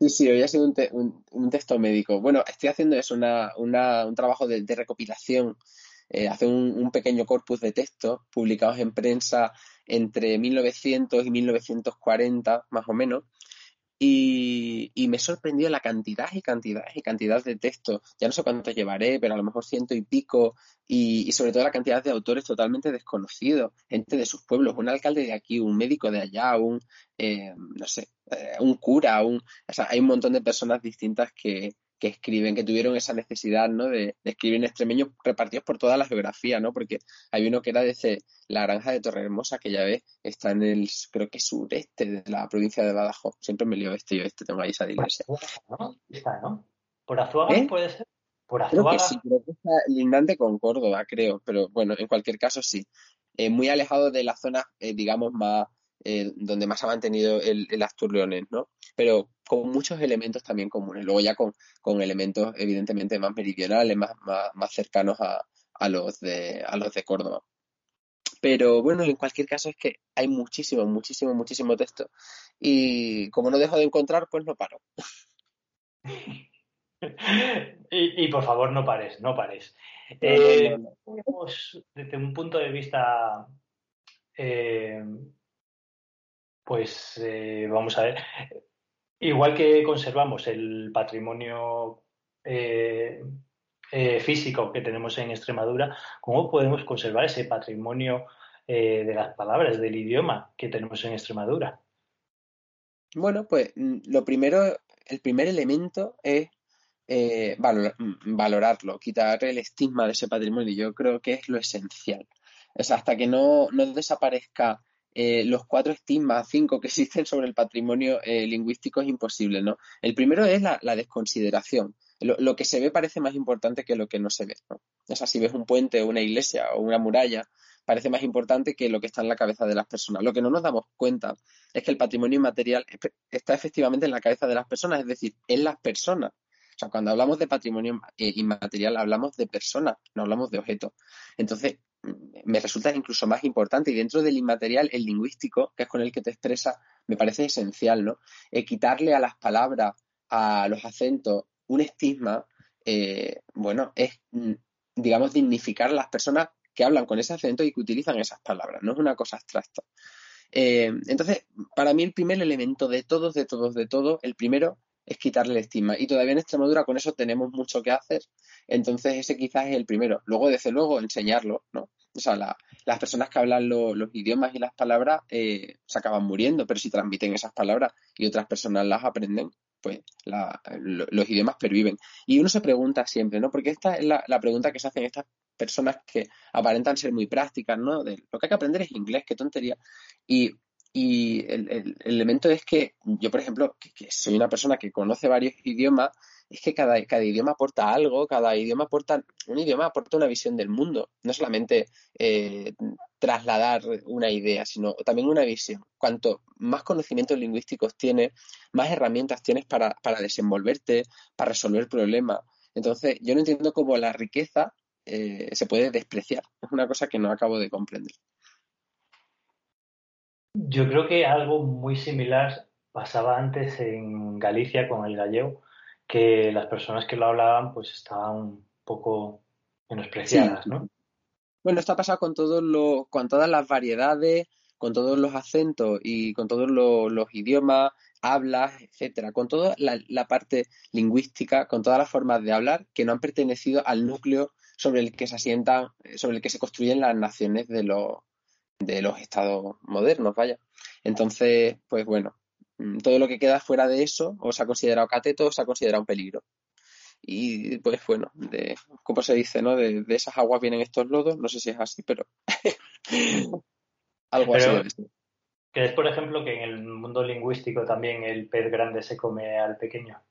Sí, 0.00 0.10
sí, 0.10 0.28
hoy 0.28 0.42
ha 0.42 0.48
sido 0.48 0.64
un, 0.92 1.50
texto 1.50 1.78
médico. 1.78 2.20
Bueno, 2.20 2.44
estoy 2.46 2.68
haciendo 2.68 2.94
eso, 2.96 3.14
una, 3.14 3.52
un 3.56 4.14
trabajo 4.14 4.46
de, 4.46 4.64
recopilación. 4.76 5.56
Eh, 6.08 6.28
hace 6.28 6.46
un, 6.46 6.90
pequeño 6.92 7.26
corpus 7.26 7.60
de 7.60 7.72
textos 7.72 8.20
publicados 8.30 8.78
en 8.78 8.92
prensa 8.92 9.52
entre 9.86 10.38
1900 10.38 11.26
y 11.26 11.30
1940, 11.30 12.66
más 12.70 12.88
o 12.88 12.92
menos, 12.92 13.24
y, 13.98 15.08
me 15.08 15.18
sorprendió 15.18 15.68
la 15.70 15.80
cantidad 15.80 16.28
y 16.32 16.42
cantidad 16.42 16.84
y 16.94 17.02
cantidad 17.02 17.42
de 17.42 17.56
textos. 17.56 18.00
Ya 18.20 18.28
no 18.28 18.32
sé 18.32 18.42
cuántos 18.42 18.74
llevaré, 18.74 19.18
pero 19.18 19.34
a 19.34 19.36
lo 19.36 19.42
mejor 19.42 19.64
ciento 19.64 19.94
y 19.94 20.02
pico. 20.02 20.54
Y, 20.86 21.32
sobre 21.32 21.52
todo 21.52 21.64
la 21.64 21.70
cantidad 21.70 22.02
de 22.02 22.10
autores 22.10 22.44
totalmente 22.44 22.92
desconocidos, 22.92 23.72
gente 23.88 24.16
de 24.16 24.26
sus 24.26 24.42
pueblos, 24.42 24.74
un 24.76 24.88
alcalde 24.88 25.22
de 25.22 25.32
aquí, 25.32 25.58
un 25.60 25.76
médico 25.76 26.10
de 26.10 26.20
allá, 26.20 26.56
un, 26.56 26.80
eh, 27.16 27.52
no 27.56 27.86
sé, 27.86 28.08
eh, 28.30 28.56
un 28.60 28.74
cura, 28.74 29.22
un, 29.24 29.36
o 29.36 29.72
sea, 29.72 29.88
hay 29.90 30.00
un 30.00 30.06
montón 30.06 30.32
de 30.32 30.40
personas 30.42 30.80
distintas 30.82 31.32
que, 31.32 31.74
que 31.98 32.08
escriben, 32.08 32.54
que 32.54 32.64
tuvieron 32.64 32.96
esa 32.96 33.12
necesidad, 33.12 33.68
¿no? 33.68 33.86
De, 33.86 34.16
escribir 34.24 34.56
en 34.56 34.64
extremeño 34.64 35.12
repartidos 35.24 35.64
por 35.64 35.78
toda 35.78 35.96
la 35.96 36.04
geografía, 36.04 36.60
¿no? 36.60 36.72
Porque 36.72 36.98
hay 37.30 37.46
uno 37.46 37.60
que 37.62 37.70
era 37.70 37.82
desde 37.82 38.22
la 38.48 38.62
granja 38.62 38.92
de 38.92 39.00
Torrehermosa, 39.00 39.58
que 39.58 39.70
ya 39.70 39.84
ves, 39.84 40.02
está 40.22 40.52
en 40.52 40.62
el, 40.62 40.88
creo 41.10 41.28
que 41.28 41.40
sureste 41.40 42.06
de 42.06 42.30
la 42.30 42.48
provincia 42.48 42.84
de 42.84 42.92
Badajoz. 42.92 43.36
Siempre 43.40 43.66
me 43.66 43.76
lío 43.76 43.92
este 43.92 44.16
y 44.16 44.20
este, 44.20 44.44
tengo 44.44 44.60
ahí 44.62 44.70
esa. 44.70 44.86
Está, 44.86 46.40
¿no? 46.40 46.64
¿Por 47.04 47.20
Azuaga 47.20 47.56
¿Eh? 47.56 47.66
puede 47.68 47.90
ser? 47.90 48.06
¿Por 48.46 48.62
Azuaga? 48.62 48.90
Creo 48.90 48.92
que 48.92 48.98
sí, 48.98 49.18
creo 49.20 49.42
que 49.44 49.52
está 49.52 49.70
lindante 49.88 50.36
con 50.36 50.58
Córdoba, 50.58 51.04
creo, 51.06 51.40
pero 51.44 51.68
bueno, 51.68 51.94
en 51.98 52.06
cualquier 52.06 52.38
caso 52.38 52.62
sí. 52.62 52.86
Eh, 53.36 53.50
muy 53.50 53.68
alejado 53.68 54.10
de 54.10 54.24
la 54.24 54.36
zona, 54.36 54.64
eh, 54.80 54.94
digamos, 54.94 55.32
más 55.32 55.68
eh, 56.04 56.32
donde 56.36 56.66
más 56.66 56.82
ha 56.84 56.86
mantenido 56.86 57.40
el, 57.40 57.66
el 57.70 57.82
Asturleones, 57.82 58.44
¿no? 58.50 58.68
Pero 58.94 59.30
con 59.46 59.70
muchos 59.70 60.00
elementos 60.00 60.42
también 60.42 60.68
comunes. 60.68 61.04
Luego 61.04 61.20
ya 61.20 61.34
con, 61.34 61.52
con 61.80 62.00
elementos 62.02 62.54
evidentemente 62.56 63.18
más 63.18 63.34
meridionales, 63.34 63.96
más, 63.96 64.12
más, 64.54 64.72
cercanos 64.72 65.20
a, 65.20 65.42
a, 65.74 65.88
los 65.88 66.20
de, 66.20 66.62
a 66.66 66.76
los 66.76 66.92
de 66.92 67.02
Córdoba. 67.02 67.42
Pero 68.40 68.82
bueno, 68.82 69.02
en 69.02 69.16
cualquier 69.16 69.48
caso 69.48 69.68
es 69.68 69.76
que 69.76 69.96
hay 70.14 70.28
muchísimo, 70.28 70.86
muchísimo, 70.86 71.34
muchísimo 71.34 71.76
texto. 71.76 72.10
Y 72.60 73.30
como 73.30 73.50
no 73.50 73.58
dejo 73.58 73.76
de 73.76 73.84
encontrar, 73.84 74.28
pues 74.30 74.44
no 74.44 74.54
paro. 74.54 74.80
y, 77.90 78.24
y, 78.24 78.28
por 78.28 78.44
favor, 78.44 78.70
no 78.70 78.84
pares, 78.84 79.20
no 79.20 79.34
pares. 79.34 79.74
Eh, 80.20 80.76
desde 81.94 82.16
un 82.16 82.32
punto 82.32 82.58
de 82.58 82.70
vista 82.70 83.46
eh, 84.36 85.04
pues 86.68 87.18
eh, 87.24 87.66
vamos 87.66 87.96
a 87.96 88.02
ver. 88.02 88.18
Igual 89.20 89.54
que 89.54 89.82
conservamos 89.82 90.46
el 90.48 90.90
patrimonio 90.92 92.02
eh, 92.44 93.24
eh, 93.90 94.20
físico 94.20 94.70
que 94.70 94.82
tenemos 94.82 95.16
en 95.16 95.30
Extremadura, 95.30 95.96
¿cómo 96.20 96.50
podemos 96.50 96.84
conservar 96.84 97.24
ese 97.24 97.46
patrimonio 97.46 98.26
de 98.66 99.14
las 99.14 99.34
palabras, 99.34 99.80
del 99.80 99.96
idioma 99.96 100.52
que 100.54 100.68
tenemos 100.68 101.02
en 101.06 101.14
Extremadura? 101.14 101.80
Bueno, 103.14 103.48
pues 103.48 103.72
mm, 103.74 104.00
lo 104.08 104.22
primero, 104.26 104.76
el 105.06 105.20
primer 105.20 105.48
elemento 105.48 106.16
es 106.22 106.50
mm, 107.08 108.36
valorarlo, 108.36 108.98
quitar 108.98 109.42
el 109.42 109.56
estigma 109.56 110.04
de 110.04 110.12
ese 110.12 110.28
patrimonio. 110.28 110.74
Yo 110.74 110.92
creo 110.92 111.20
que 111.20 111.32
es 111.32 111.48
lo 111.48 111.56
esencial. 111.56 112.28
Es 112.74 112.90
hasta 112.90 113.16
que 113.16 113.26
no, 113.26 113.68
no 113.72 113.86
desaparezca 113.86 114.82
eh, 115.20 115.44
los 115.44 115.66
cuatro 115.66 115.92
estigmas, 115.92 116.46
cinco 116.48 116.78
que 116.78 116.86
existen 116.86 117.26
sobre 117.26 117.48
el 117.48 117.52
patrimonio 117.52 118.20
eh, 118.22 118.46
lingüístico 118.46 119.00
es 119.00 119.08
imposible, 119.08 119.60
¿no? 119.62 119.76
El 120.00 120.14
primero 120.14 120.44
es 120.44 120.62
la, 120.62 120.78
desconsideración. 120.94 121.96
Lo, 122.20 122.54
que 122.54 122.64
se 122.64 122.78
ve 122.78 122.92
parece 122.92 123.18
más 123.18 123.34
importante 123.34 123.82
que 123.82 123.96
lo 123.96 124.06
que 124.06 124.20
no 124.20 124.30
se 124.30 124.46
ve, 124.46 124.54
¿no? 124.70 124.80
O 125.08 125.16
sea, 125.16 125.26
si 125.26 125.40
ves 125.40 125.52
un 125.54 125.66
puente 125.66 126.04
una 126.04 126.20
iglesia 126.20 126.66
o 126.72 126.82
una 126.82 126.98
muralla, 126.98 127.48
parece 127.84 128.10
más 128.10 128.22
importante 128.22 128.76
que 128.76 128.88
lo 128.88 129.00
que 129.00 129.08
está 129.08 129.22
en 129.22 129.28
la 129.28 129.34
cabeza 129.34 129.66
de 129.66 129.74
las 129.74 129.88
personas. 129.88 130.22
Lo 130.22 130.32
que 130.32 130.40
no 130.40 130.50
nos 130.50 130.62
damos 130.62 130.84
cuenta 130.96 131.34
es 131.72 131.82
que 131.82 131.90
el 131.90 131.96
patrimonio 131.96 132.36
inmaterial 132.36 132.86
está 133.28 133.54
efectivamente 133.54 134.06
en 134.06 134.12
la 134.12 134.20
cabeza 134.20 134.46
de 134.46 134.54
las 134.54 134.68
personas, 134.68 135.00
es 135.00 135.06
decir, 135.06 135.34
en 135.48 135.64
las 135.64 135.80
personas. 135.80 136.30
O 136.30 136.78
sea, 136.78 136.90
cuando 136.90 137.10
hablamos 137.10 137.40
de 137.40 137.48
patrimonio 137.48 138.00
eh, 138.16 138.34
inmaterial 138.36 138.96
hablamos 138.96 139.36
de 139.36 139.48
personas, 139.48 139.96
no 140.14 140.22
hablamos 140.22 140.52
de 140.52 140.60
objetos. 140.60 140.92
Entonces, 141.36 141.78
me 142.44 142.60
resulta 142.60 142.94
incluso 142.94 143.26
más 143.26 143.44
importante. 143.44 143.90
Y 143.90 143.94
dentro 143.94 144.22
del 144.22 144.36
inmaterial, 144.36 144.88
el 144.92 145.04
lingüístico, 145.04 145.72
que 145.76 145.84
es 145.84 145.88
con 145.88 146.00
el 146.00 146.12
que 146.12 146.22
te 146.22 146.30
expresa, 146.30 146.80
me 147.06 147.16
parece 147.16 147.46
esencial, 147.46 148.04
¿no? 148.04 148.18
Eh, 148.50 148.64
quitarle 148.64 149.14
a 149.14 149.20
las 149.20 149.36
palabras, 149.36 149.94
a 150.28 150.68
los 150.68 150.84
acentos, 150.84 151.44
un 151.66 151.80
estigma, 151.80 152.46
eh, 152.84 153.40
bueno, 153.54 153.92
es, 153.94 154.20
mm, 154.30 154.52
digamos, 154.96 155.32
dignificar 155.32 155.90
a 155.90 155.94
las 155.94 156.08
personas 156.08 156.48
que 156.74 156.84
hablan 156.84 157.06
con 157.06 157.18
ese 157.18 157.34
acento 157.34 157.64
y 157.64 157.72
que 157.72 157.80
utilizan 157.80 158.18
esas 158.18 158.40
palabras, 158.40 158.82
no 158.82 158.92
es 158.92 158.98
una 158.98 159.16
cosa 159.16 159.36
abstracta. 159.36 159.82
Eh, 160.50 160.92
entonces, 161.06 161.46
para 161.76 161.92
mí 161.92 162.02
el 162.04 162.12
primer 162.12 162.40
elemento 162.40 162.88
de 162.88 163.02
todos, 163.02 163.34
de 163.34 163.44
todos, 163.44 163.74
de 163.74 163.86
todo, 163.86 164.18
el 164.22 164.34
primero 164.34 164.78
es 165.08 165.16
quitarle 165.16 165.54
el 165.54 165.60
estigma. 165.60 165.96
Y 165.98 166.06
todavía 166.06 166.32
en 166.32 166.38
Extremadura 166.38 166.84
con 166.84 166.96
eso 166.96 167.12
tenemos 167.12 167.50
mucho 167.50 167.82
que 167.82 167.90
hacer. 167.90 168.20
Entonces 168.66 169.16
ese 169.16 169.36
quizás 169.36 169.68
es 169.68 169.76
el 169.76 169.86
primero. 169.86 170.20
Luego, 170.26 170.50
desde 170.50 170.70
luego, 170.70 171.00
enseñarlo, 171.00 171.64
¿no? 171.72 171.88
O 172.14 172.20
sea, 172.20 172.36
las 172.36 172.98
personas 172.98 173.30
que 173.30 173.38
hablan 173.38 173.68
los 173.68 174.10
idiomas 174.12 174.54
y 174.54 174.58
las 174.58 174.74
palabras 174.74 175.20
eh, 175.30 175.76
se 175.86 175.98
acaban 175.98 176.24
muriendo, 176.24 176.66
pero 176.66 176.78
si 176.80 176.90
transmiten 176.90 177.32
esas 177.32 177.52
palabras 177.52 177.92
y 178.16 178.26
otras 178.26 178.46
personas 178.46 178.86
las 178.86 179.04
aprenden, 179.04 179.50
pues 179.80 180.00
los 180.24 181.30
idiomas 181.30 181.56
perviven. 181.58 181.96
Y 182.26 182.40
uno 182.40 182.48
se 182.48 182.60
pregunta 182.60 183.06
siempre, 183.06 183.40
¿no? 183.40 183.50
Porque 183.50 183.70
esta 183.70 183.94
es 183.94 184.04
la, 184.04 184.40
pregunta 184.40 184.72
que 184.72 184.80
se 184.80 184.88
hacen 184.88 185.04
estas 185.04 185.24
personas 185.56 185.98
que 186.06 186.28
aparentan 186.52 186.96
ser 186.96 187.12
muy 187.12 187.26
prácticas, 187.26 187.78
¿no? 187.78 188.02
Lo 188.02 188.04
que 188.04 188.38
hay 188.42 188.48
que 188.48 188.54
aprender 188.54 188.82
es 188.82 188.92
inglés, 188.92 189.22
qué 189.26 189.36
tontería. 189.36 189.76
Y 190.26 190.50
y 190.92 191.44
el, 191.50 191.96
elemento 192.04 192.50
es 192.50 192.64
que 192.64 192.94
yo, 193.04 193.30
por 193.30 193.40
ejemplo, 193.40 193.76
que, 193.78 194.08
soy 194.10 194.34
una 194.34 194.48
persona 194.48 194.76
que 194.78 194.90
conoce 194.90 195.28
varios 195.28 195.54
idiomas, 195.64 196.10
es 196.48 196.60
que 196.62 196.74
cada, 196.74 197.04
cada, 197.04 197.24
idioma 197.24 197.52
aporta 197.52 197.92
algo, 197.92 198.26
cada 198.26 198.56
idioma 198.56 198.84
aporta, 198.84 199.22
un 199.46 199.58
idioma 199.58 199.86
aporta 199.86 200.16
una 200.16 200.26
visión 200.26 200.56
del 200.56 200.70
mundo, 200.70 201.10
no 201.22 201.32
solamente 201.32 201.88
eh, 202.18 202.72
trasladar 203.18 203.82
una 204.06 204.30
idea, 204.30 204.64
sino 204.64 204.94
también 204.94 205.28
una 205.28 205.42
visión. 205.42 205.84
Cuanto 205.98 206.42
más 206.56 206.82
conocimientos 206.84 207.38
lingüísticos 207.38 207.94
tienes, 207.96 208.32
más 208.72 208.90
herramientas 208.90 209.42
tienes 209.42 209.66
para, 209.66 209.94
para 210.02 210.20
desenvolverte, 210.20 211.04
para 211.36 211.50
resolver 211.50 211.88
problemas. 211.88 212.40
Entonces, 212.74 213.18
yo 213.20 213.34
no 213.34 213.40
entiendo 213.40 213.72
cómo 213.72 213.96
la 213.96 214.12
riqueza 214.12 214.72
eh, 215.04 215.48
se 215.52 215.66
puede 215.66 215.90
despreciar. 215.90 216.42
Es 216.62 216.70
una 216.72 216.86
cosa 216.86 217.08
que 217.08 217.18
no 217.18 217.30
acabo 217.30 217.58
de 217.58 217.70
comprender. 217.70 218.12
Yo 220.66 220.88
creo 220.88 221.06
que 221.06 221.24
algo 221.24 221.62
muy 221.62 221.96
similar 221.96 222.66
pasaba 222.90 223.38
antes 223.38 223.78
en 223.78 224.38
Galicia 224.38 224.88
con 224.88 225.06
el 225.06 225.16
gallego, 225.16 225.62
que 226.06 226.50
las 226.52 226.66
personas 226.66 227.06
que 227.06 227.16
lo 227.16 227.26
hablaban 227.26 227.72
pues 227.72 227.90
estaban 227.92 228.36
un 228.36 228.66
poco 228.84 229.42
menospreciadas, 229.88 230.66
¿no? 230.66 230.88
Bueno, 231.62 231.80
esto 231.80 231.92
ha 231.92 231.96
pasado 231.96 232.18
con 232.18 232.34
todos 232.34 232.62
los, 232.62 233.08
con 233.08 233.28
todas 233.28 233.48
las 233.48 233.68
variedades, 233.68 234.48
con 234.78 234.92
todos 234.92 235.18
los 235.18 235.34
acentos 235.34 236.00
y 236.02 236.32
con 236.32 236.48
todos 236.48 236.70
los, 236.70 237.34
idiomas, 237.34 237.92
hablas, 238.22 238.80
etcétera, 238.80 239.32
con 239.32 239.48
toda 239.48 239.74
la, 239.76 240.26
parte 240.26 240.66
lingüística, 240.92 241.66
con 241.66 241.82
todas 241.82 241.98
las 241.98 242.08
formas 242.08 242.42
de 242.42 242.52
hablar 242.52 242.86
que 242.94 243.04
no 243.04 243.12
han 243.12 243.20
pertenecido 243.20 243.86
al 243.86 244.06
núcleo 244.06 244.52
sobre 244.76 245.00
el 245.00 245.12
que 245.14 245.26
se 245.26 245.36
asientan, 245.36 245.88
sobre 246.16 246.36
el 246.36 246.42
que 246.42 246.50
se 246.50 246.58
construyen 246.58 247.00
las 247.00 247.14
naciones 247.14 247.68
de 247.68 247.82
los, 247.82 248.18
de 248.78 249.02
los 249.02 249.20
estados 249.20 249.76
modernos, 249.82 250.34
vaya. 250.34 250.58
Entonces, 251.04 251.76
pues 251.88 252.04
bueno, 252.04 252.36
mm, 252.78 252.98
todo 252.98 253.18
lo 253.18 253.28
que 253.28 253.38
queda 253.38 253.60
fuera 253.60 253.88
de 253.88 254.02
eso 254.02 254.36
o 254.40 254.52
se 254.52 254.62
ha 254.62 254.66
considerado 254.66 255.08
cateto 255.08 255.46
o 255.46 255.52
se 255.52 255.62
ha 255.62 255.66
considerado 255.66 256.02
un 256.02 256.06
peligro. 256.06 256.44
Y 257.20 257.78
pues 257.78 258.00
bueno, 258.06 258.30
de, 258.34 258.76
¿cómo 259.02 259.22
se 259.22 259.34
dice, 259.34 259.60
no? 259.60 259.74
De, 259.76 260.04
esas 260.08 260.38
aguas 260.38 260.60
vienen 260.60 260.80
estos 260.80 261.06
lodos, 261.08 261.36
no 261.36 261.48
sé 261.48 261.58
si 261.58 261.70
es 261.70 261.80
así, 261.80 262.02
pero 262.02 262.26
algo 264.30 264.54
así. 264.54 265.10
¿Crees, 265.72 265.92
por 265.92 266.06
ejemplo, 266.06 266.44
que 266.44 266.54
en 266.54 266.62
el 266.62 266.82
mundo 266.82 267.22
lingüístico 267.22 267.84
también 267.84 268.24
el 268.24 268.48
pez 268.48 268.70
grande 268.70 269.02
se 269.02 269.16
come 269.16 269.58
al 269.58 269.76
pequeño? 269.76 270.22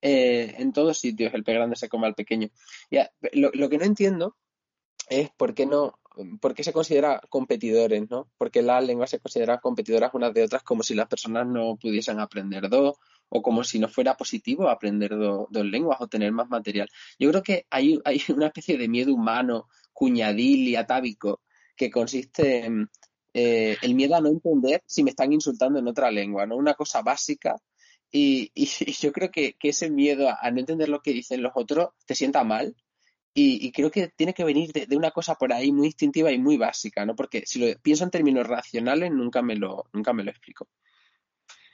Eh, 0.00 0.54
en 0.58 0.72
todos 0.72 0.98
sitios 0.98 1.34
el 1.34 1.44
pez 1.44 1.56
grande 1.56 1.76
se 1.76 1.88
come 1.88 2.06
al 2.06 2.14
pequeño. 2.14 2.48
Ya, 2.90 3.10
lo, 3.32 3.50
lo 3.52 3.68
que 3.68 3.78
no 3.78 3.84
entiendo 3.84 4.36
es 5.08 5.30
por 5.36 5.54
qué 5.54 5.66
no 5.66 5.98
¿por 6.40 6.54
qué 6.54 6.62
se 6.62 6.72
considera 6.72 7.20
competidores, 7.28 8.08
no? 8.08 8.28
Porque 8.38 8.62
las 8.62 8.84
lenguas 8.84 9.10
se 9.10 9.18
consideran 9.18 9.58
competidoras 9.60 10.14
unas 10.14 10.32
de 10.32 10.44
otras 10.44 10.62
como 10.62 10.82
si 10.82 10.94
las 10.94 11.08
personas 11.08 11.46
no 11.46 11.76
pudiesen 11.76 12.20
aprender 12.20 12.68
dos 12.68 12.96
o 13.28 13.42
como 13.42 13.64
si 13.64 13.78
no 13.78 13.88
fuera 13.88 14.16
positivo 14.16 14.68
aprender 14.68 15.16
dos 15.16 15.48
lenguas 15.64 16.00
o 16.00 16.06
tener 16.06 16.30
más 16.32 16.48
material. 16.48 16.88
Yo 17.18 17.30
creo 17.30 17.42
que 17.42 17.66
hay, 17.70 18.00
una 18.28 18.46
especie 18.46 18.78
de 18.78 18.88
miedo 18.88 19.12
humano, 19.12 19.68
cuñadil 19.92 20.68
y 20.68 20.76
atávico 20.76 21.40
que 21.76 21.90
consiste 21.90 22.64
en 22.64 22.88
eh, 23.32 23.76
el 23.82 23.94
miedo 23.94 24.14
a 24.14 24.20
no 24.20 24.28
entender 24.28 24.82
si 24.86 25.02
me 25.02 25.10
están 25.10 25.32
insultando 25.32 25.80
en 25.80 25.88
otra 25.88 26.10
lengua, 26.10 26.46
¿no? 26.46 26.56
Una 26.56 26.74
cosa 26.74 27.02
básica 27.02 27.56
y, 28.16 28.52
yo 29.00 29.10
creo 29.12 29.32
que, 29.32 29.56
ese 29.60 29.90
miedo 29.90 30.28
a 30.28 30.48
no 30.52 30.60
entender 30.60 30.88
lo 30.88 31.02
que 31.02 31.12
dicen 31.12 31.42
los 31.42 31.52
otros 31.56 31.88
te 32.06 32.14
sienta 32.14 32.44
mal 32.44 32.76
y, 33.36 33.72
creo 33.72 33.90
que 33.90 34.08
tiene 34.08 34.32
que 34.32 34.44
venir 34.44 34.72
de, 34.72 34.96
una 34.96 35.10
cosa 35.10 35.34
por 35.34 35.52
ahí 35.52 35.72
muy 35.72 35.88
instintiva 35.88 36.30
y 36.30 36.38
muy 36.38 36.56
básica, 36.56 37.04
¿no? 37.04 37.16
Porque 37.16 37.44
si 37.46 37.58
lo 37.58 37.76
pienso 37.80 38.04
en 38.04 38.10
términos 38.10 38.46
racionales, 38.46 39.10
nunca 39.10 39.42
me 39.42 39.56
lo, 39.56 39.86
nunca 39.92 40.12
me 40.12 40.22
lo 40.22 40.30
explico. 40.30 40.68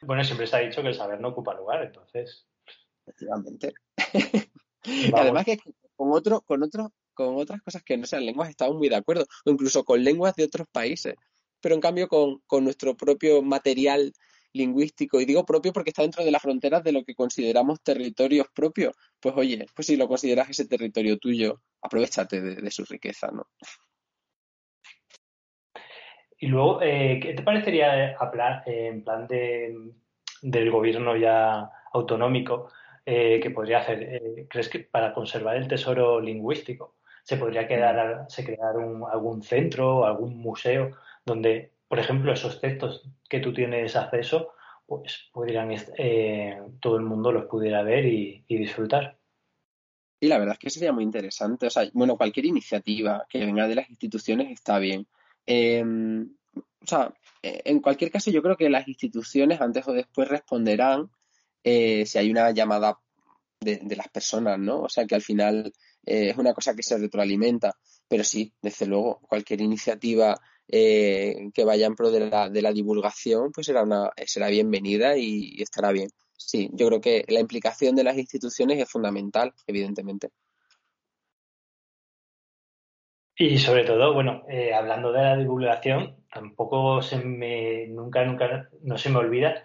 Bueno, 0.00 0.24
siempre 0.24 0.46
se 0.46 0.56
ha 0.56 0.60
dicho 0.60 0.80
que 0.80 0.88
el 0.88 0.94
saber 0.94 1.20
no 1.20 1.28
ocupa 1.28 1.54
lugar, 1.54 1.82
entonces. 1.82 2.46
Efectivamente. 3.04 3.74
y 4.84 5.12
además 5.14 5.44
que 5.44 5.58
con 5.94 6.12
otro, 6.12 6.40
con 6.40 6.62
otro, 6.62 6.94
con 7.12 7.36
otras 7.36 7.60
cosas 7.60 7.82
que 7.82 7.98
no 7.98 8.06
sean 8.06 8.24
lenguas 8.24 8.48
estamos 8.48 8.76
muy 8.76 8.88
de 8.88 8.96
acuerdo, 8.96 9.26
o 9.44 9.50
incluso 9.50 9.84
con 9.84 10.02
lenguas 10.02 10.34
de 10.36 10.44
otros 10.44 10.66
países. 10.72 11.14
Pero 11.60 11.74
en 11.74 11.82
cambio 11.82 12.08
con, 12.08 12.38
con 12.46 12.64
nuestro 12.64 12.96
propio 12.96 13.42
material 13.42 14.14
lingüístico, 14.52 15.20
y 15.20 15.24
digo 15.24 15.44
propio 15.44 15.72
porque 15.72 15.90
está 15.90 16.02
dentro 16.02 16.24
de 16.24 16.30
las 16.30 16.42
fronteras 16.42 16.82
de 16.82 16.92
lo 16.92 17.04
que 17.04 17.14
consideramos 17.14 17.80
territorios 17.82 18.46
propios, 18.54 18.94
pues 19.20 19.34
oye, 19.36 19.66
pues 19.74 19.86
si 19.86 19.96
lo 19.96 20.08
consideras 20.08 20.50
ese 20.50 20.66
territorio 20.66 21.18
tuyo, 21.18 21.60
aprovechate 21.82 22.40
de, 22.40 22.70
su 22.70 22.84
riqueza, 22.84 23.30
¿no? 23.32 23.46
Y 26.38 26.46
luego, 26.46 26.80
eh, 26.82 27.20
¿qué 27.22 27.34
te 27.34 27.42
parecería 27.42 28.16
hablar 28.18 28.62
eh, 28.66 28.86
en 28.86 29.04
plan 29.04 29.26
de, 29.26 29.76
del 30.42 30.70
gobierno 30.70 31.16
ya 31.16 31.70
autonómico 31.92 32.70
eh, 33.04 33.40
que 33.42 33.50
podría 33.50 33.80
hacer? 33.80 34.46
¿Crees 34.48 34.68
que 34.68 34.80
para 34.80 35.12
conservar 35.12 35.56
el 35.56 35.68
tesoro 35.68 36.20
lingüístico 36.20 36.96
se 37.22 37.36
podría 37.36 37.68
quedar, 37.68 38.24
se 38.28 38.44
crear 38.44 38.76
un, 38.76 39.04
algún 39.10 39.42
centro 39.42 39.98
o 39.98 40.04
algún 40.04 40.38
museo 40.38 40.92
donde 41.24 41.72
por 41.90 41.98
ejemplo, 41.98 42.32
esos 42.32 42.60
textos 42.60 43.02
que 43.28 43.40
tú 43.40 43.52
tienes 43.52 43.96
acceso, 43.96 44.52
pues 44.86 45.28
podrían, 45.32 45.72
eh, 45.98 46.56
todo 46.78 46.94
el 46.94 47.02
mundo 47.02 47.32
los 47.32 47.46
pudiera 47.46 47.82
ver 47.82 48.06
y, 48.06 48.44
disfrutar. 48.48 49.18
Y 50.20 50.28
la 50.28 50.38
verdad 50.38 50.52
es 50.52 50.60
que 50.60 50.70
sería 50.70 50.92
muy 50.92 51.02
interesante. 51.02 51.66
O 51.66 51.70
sea, 51.70 51.90
bueno, 51.92 52.16
cualquier 52.16 52.46
iniciativa 52.46 53.26
que 53.28 53.44
venga 53.44 53.66
de 53.66 53.74
las 53.74 53.90
instituciones 53.90 54.52
está 54.52 54.78
bien. 54.78 55.08
Em, 55.44 56.32
o 56.54 56.86
sea, 56.86 57.12
en 57.42 57.80
cualquier 57.80 58.12
caso, 58.12 58.30
yo 58.30 58.40
creo 58.40 58.56
que 58.56 58.70
las 58.70 58.86
instituciones 58.86 59.60
antes 59.60 59.88
o 59.88 59.92
después 59.92 60.28
responderán 60.28 61.10
eh, 61.64 62.06
si 62.06 62.18
hay 62.18 62.30
una 62.30 62.52
llamada 62.52 63.00
de, 63.58 63.96
las 63.96 64.08
personas, 64.10 64.60
¿no? 64.60 64.82
O 64.82 64.88
sea, 64.88 65.06
que 65.06 65.16
al 65.16 65.22
final 65.22 65.72
eh, 66.06 66.30
es 66.30 66.38
una 66.38 66.54
cosa 66.54 66.76
que 66.76 66.84
se 66.84 66.98
retroalimenta. 66.98 67.76
Pero 68.06 68.22
sí, 68.22 68.54
desde 68.62 68.86
luego, 68.86 69.18
cualquier 69.28 69.60
iniciativa 69.60 70.40
eh, 70.72 71.50
que 71.52 71.64
vaya 71.64 71.86
en 71.86 71.94
pro 71.94 72.10
de 72.10 72.30
la, 72.30 72.48
de 72.48 72.62
la 72.62 72.72
divulgación, 72.72 73.50
pues 73.52 73.66
será, 73.66 73.82
una, 73.82 74.10
será 74.24 74.48
bienvenida 74.48 75.16
y, 75.16 75.60
estará 75.60 75.90
bien. 75.92 76.10
Sí, 76.36 76.70
yo 76.72 76.86
creo 76.86 77.00
que 77.00 77.24
la 77.28 77.40
implicación 77.40 77.96
de 77.96 78.04
las 78.04 78.16
instituciones 78.16 78.78
es 78.78 78.88
fundamental, 78.88 79.52
evidentemente. 79.66 80.30
Y 83.36 83.58
sobre 83.58 83.84
todo, 83.84 84.12
bueno, 84.14 84.44
eh, 84.48 84.72
hablando 84.74 85.12
de 85.12 85.22
la 85.22 85.36
divulgación, 85.36 86.16
tampoco 86.32 87.02
se 87.02 87.18
me, 87.18 87.86
nunca, 87.88 88.24
nunca, 88.24 88.68
no 88.82 88.98
se 88.98 89.10
me 89.10 89.18
olvida, 89.18 89.64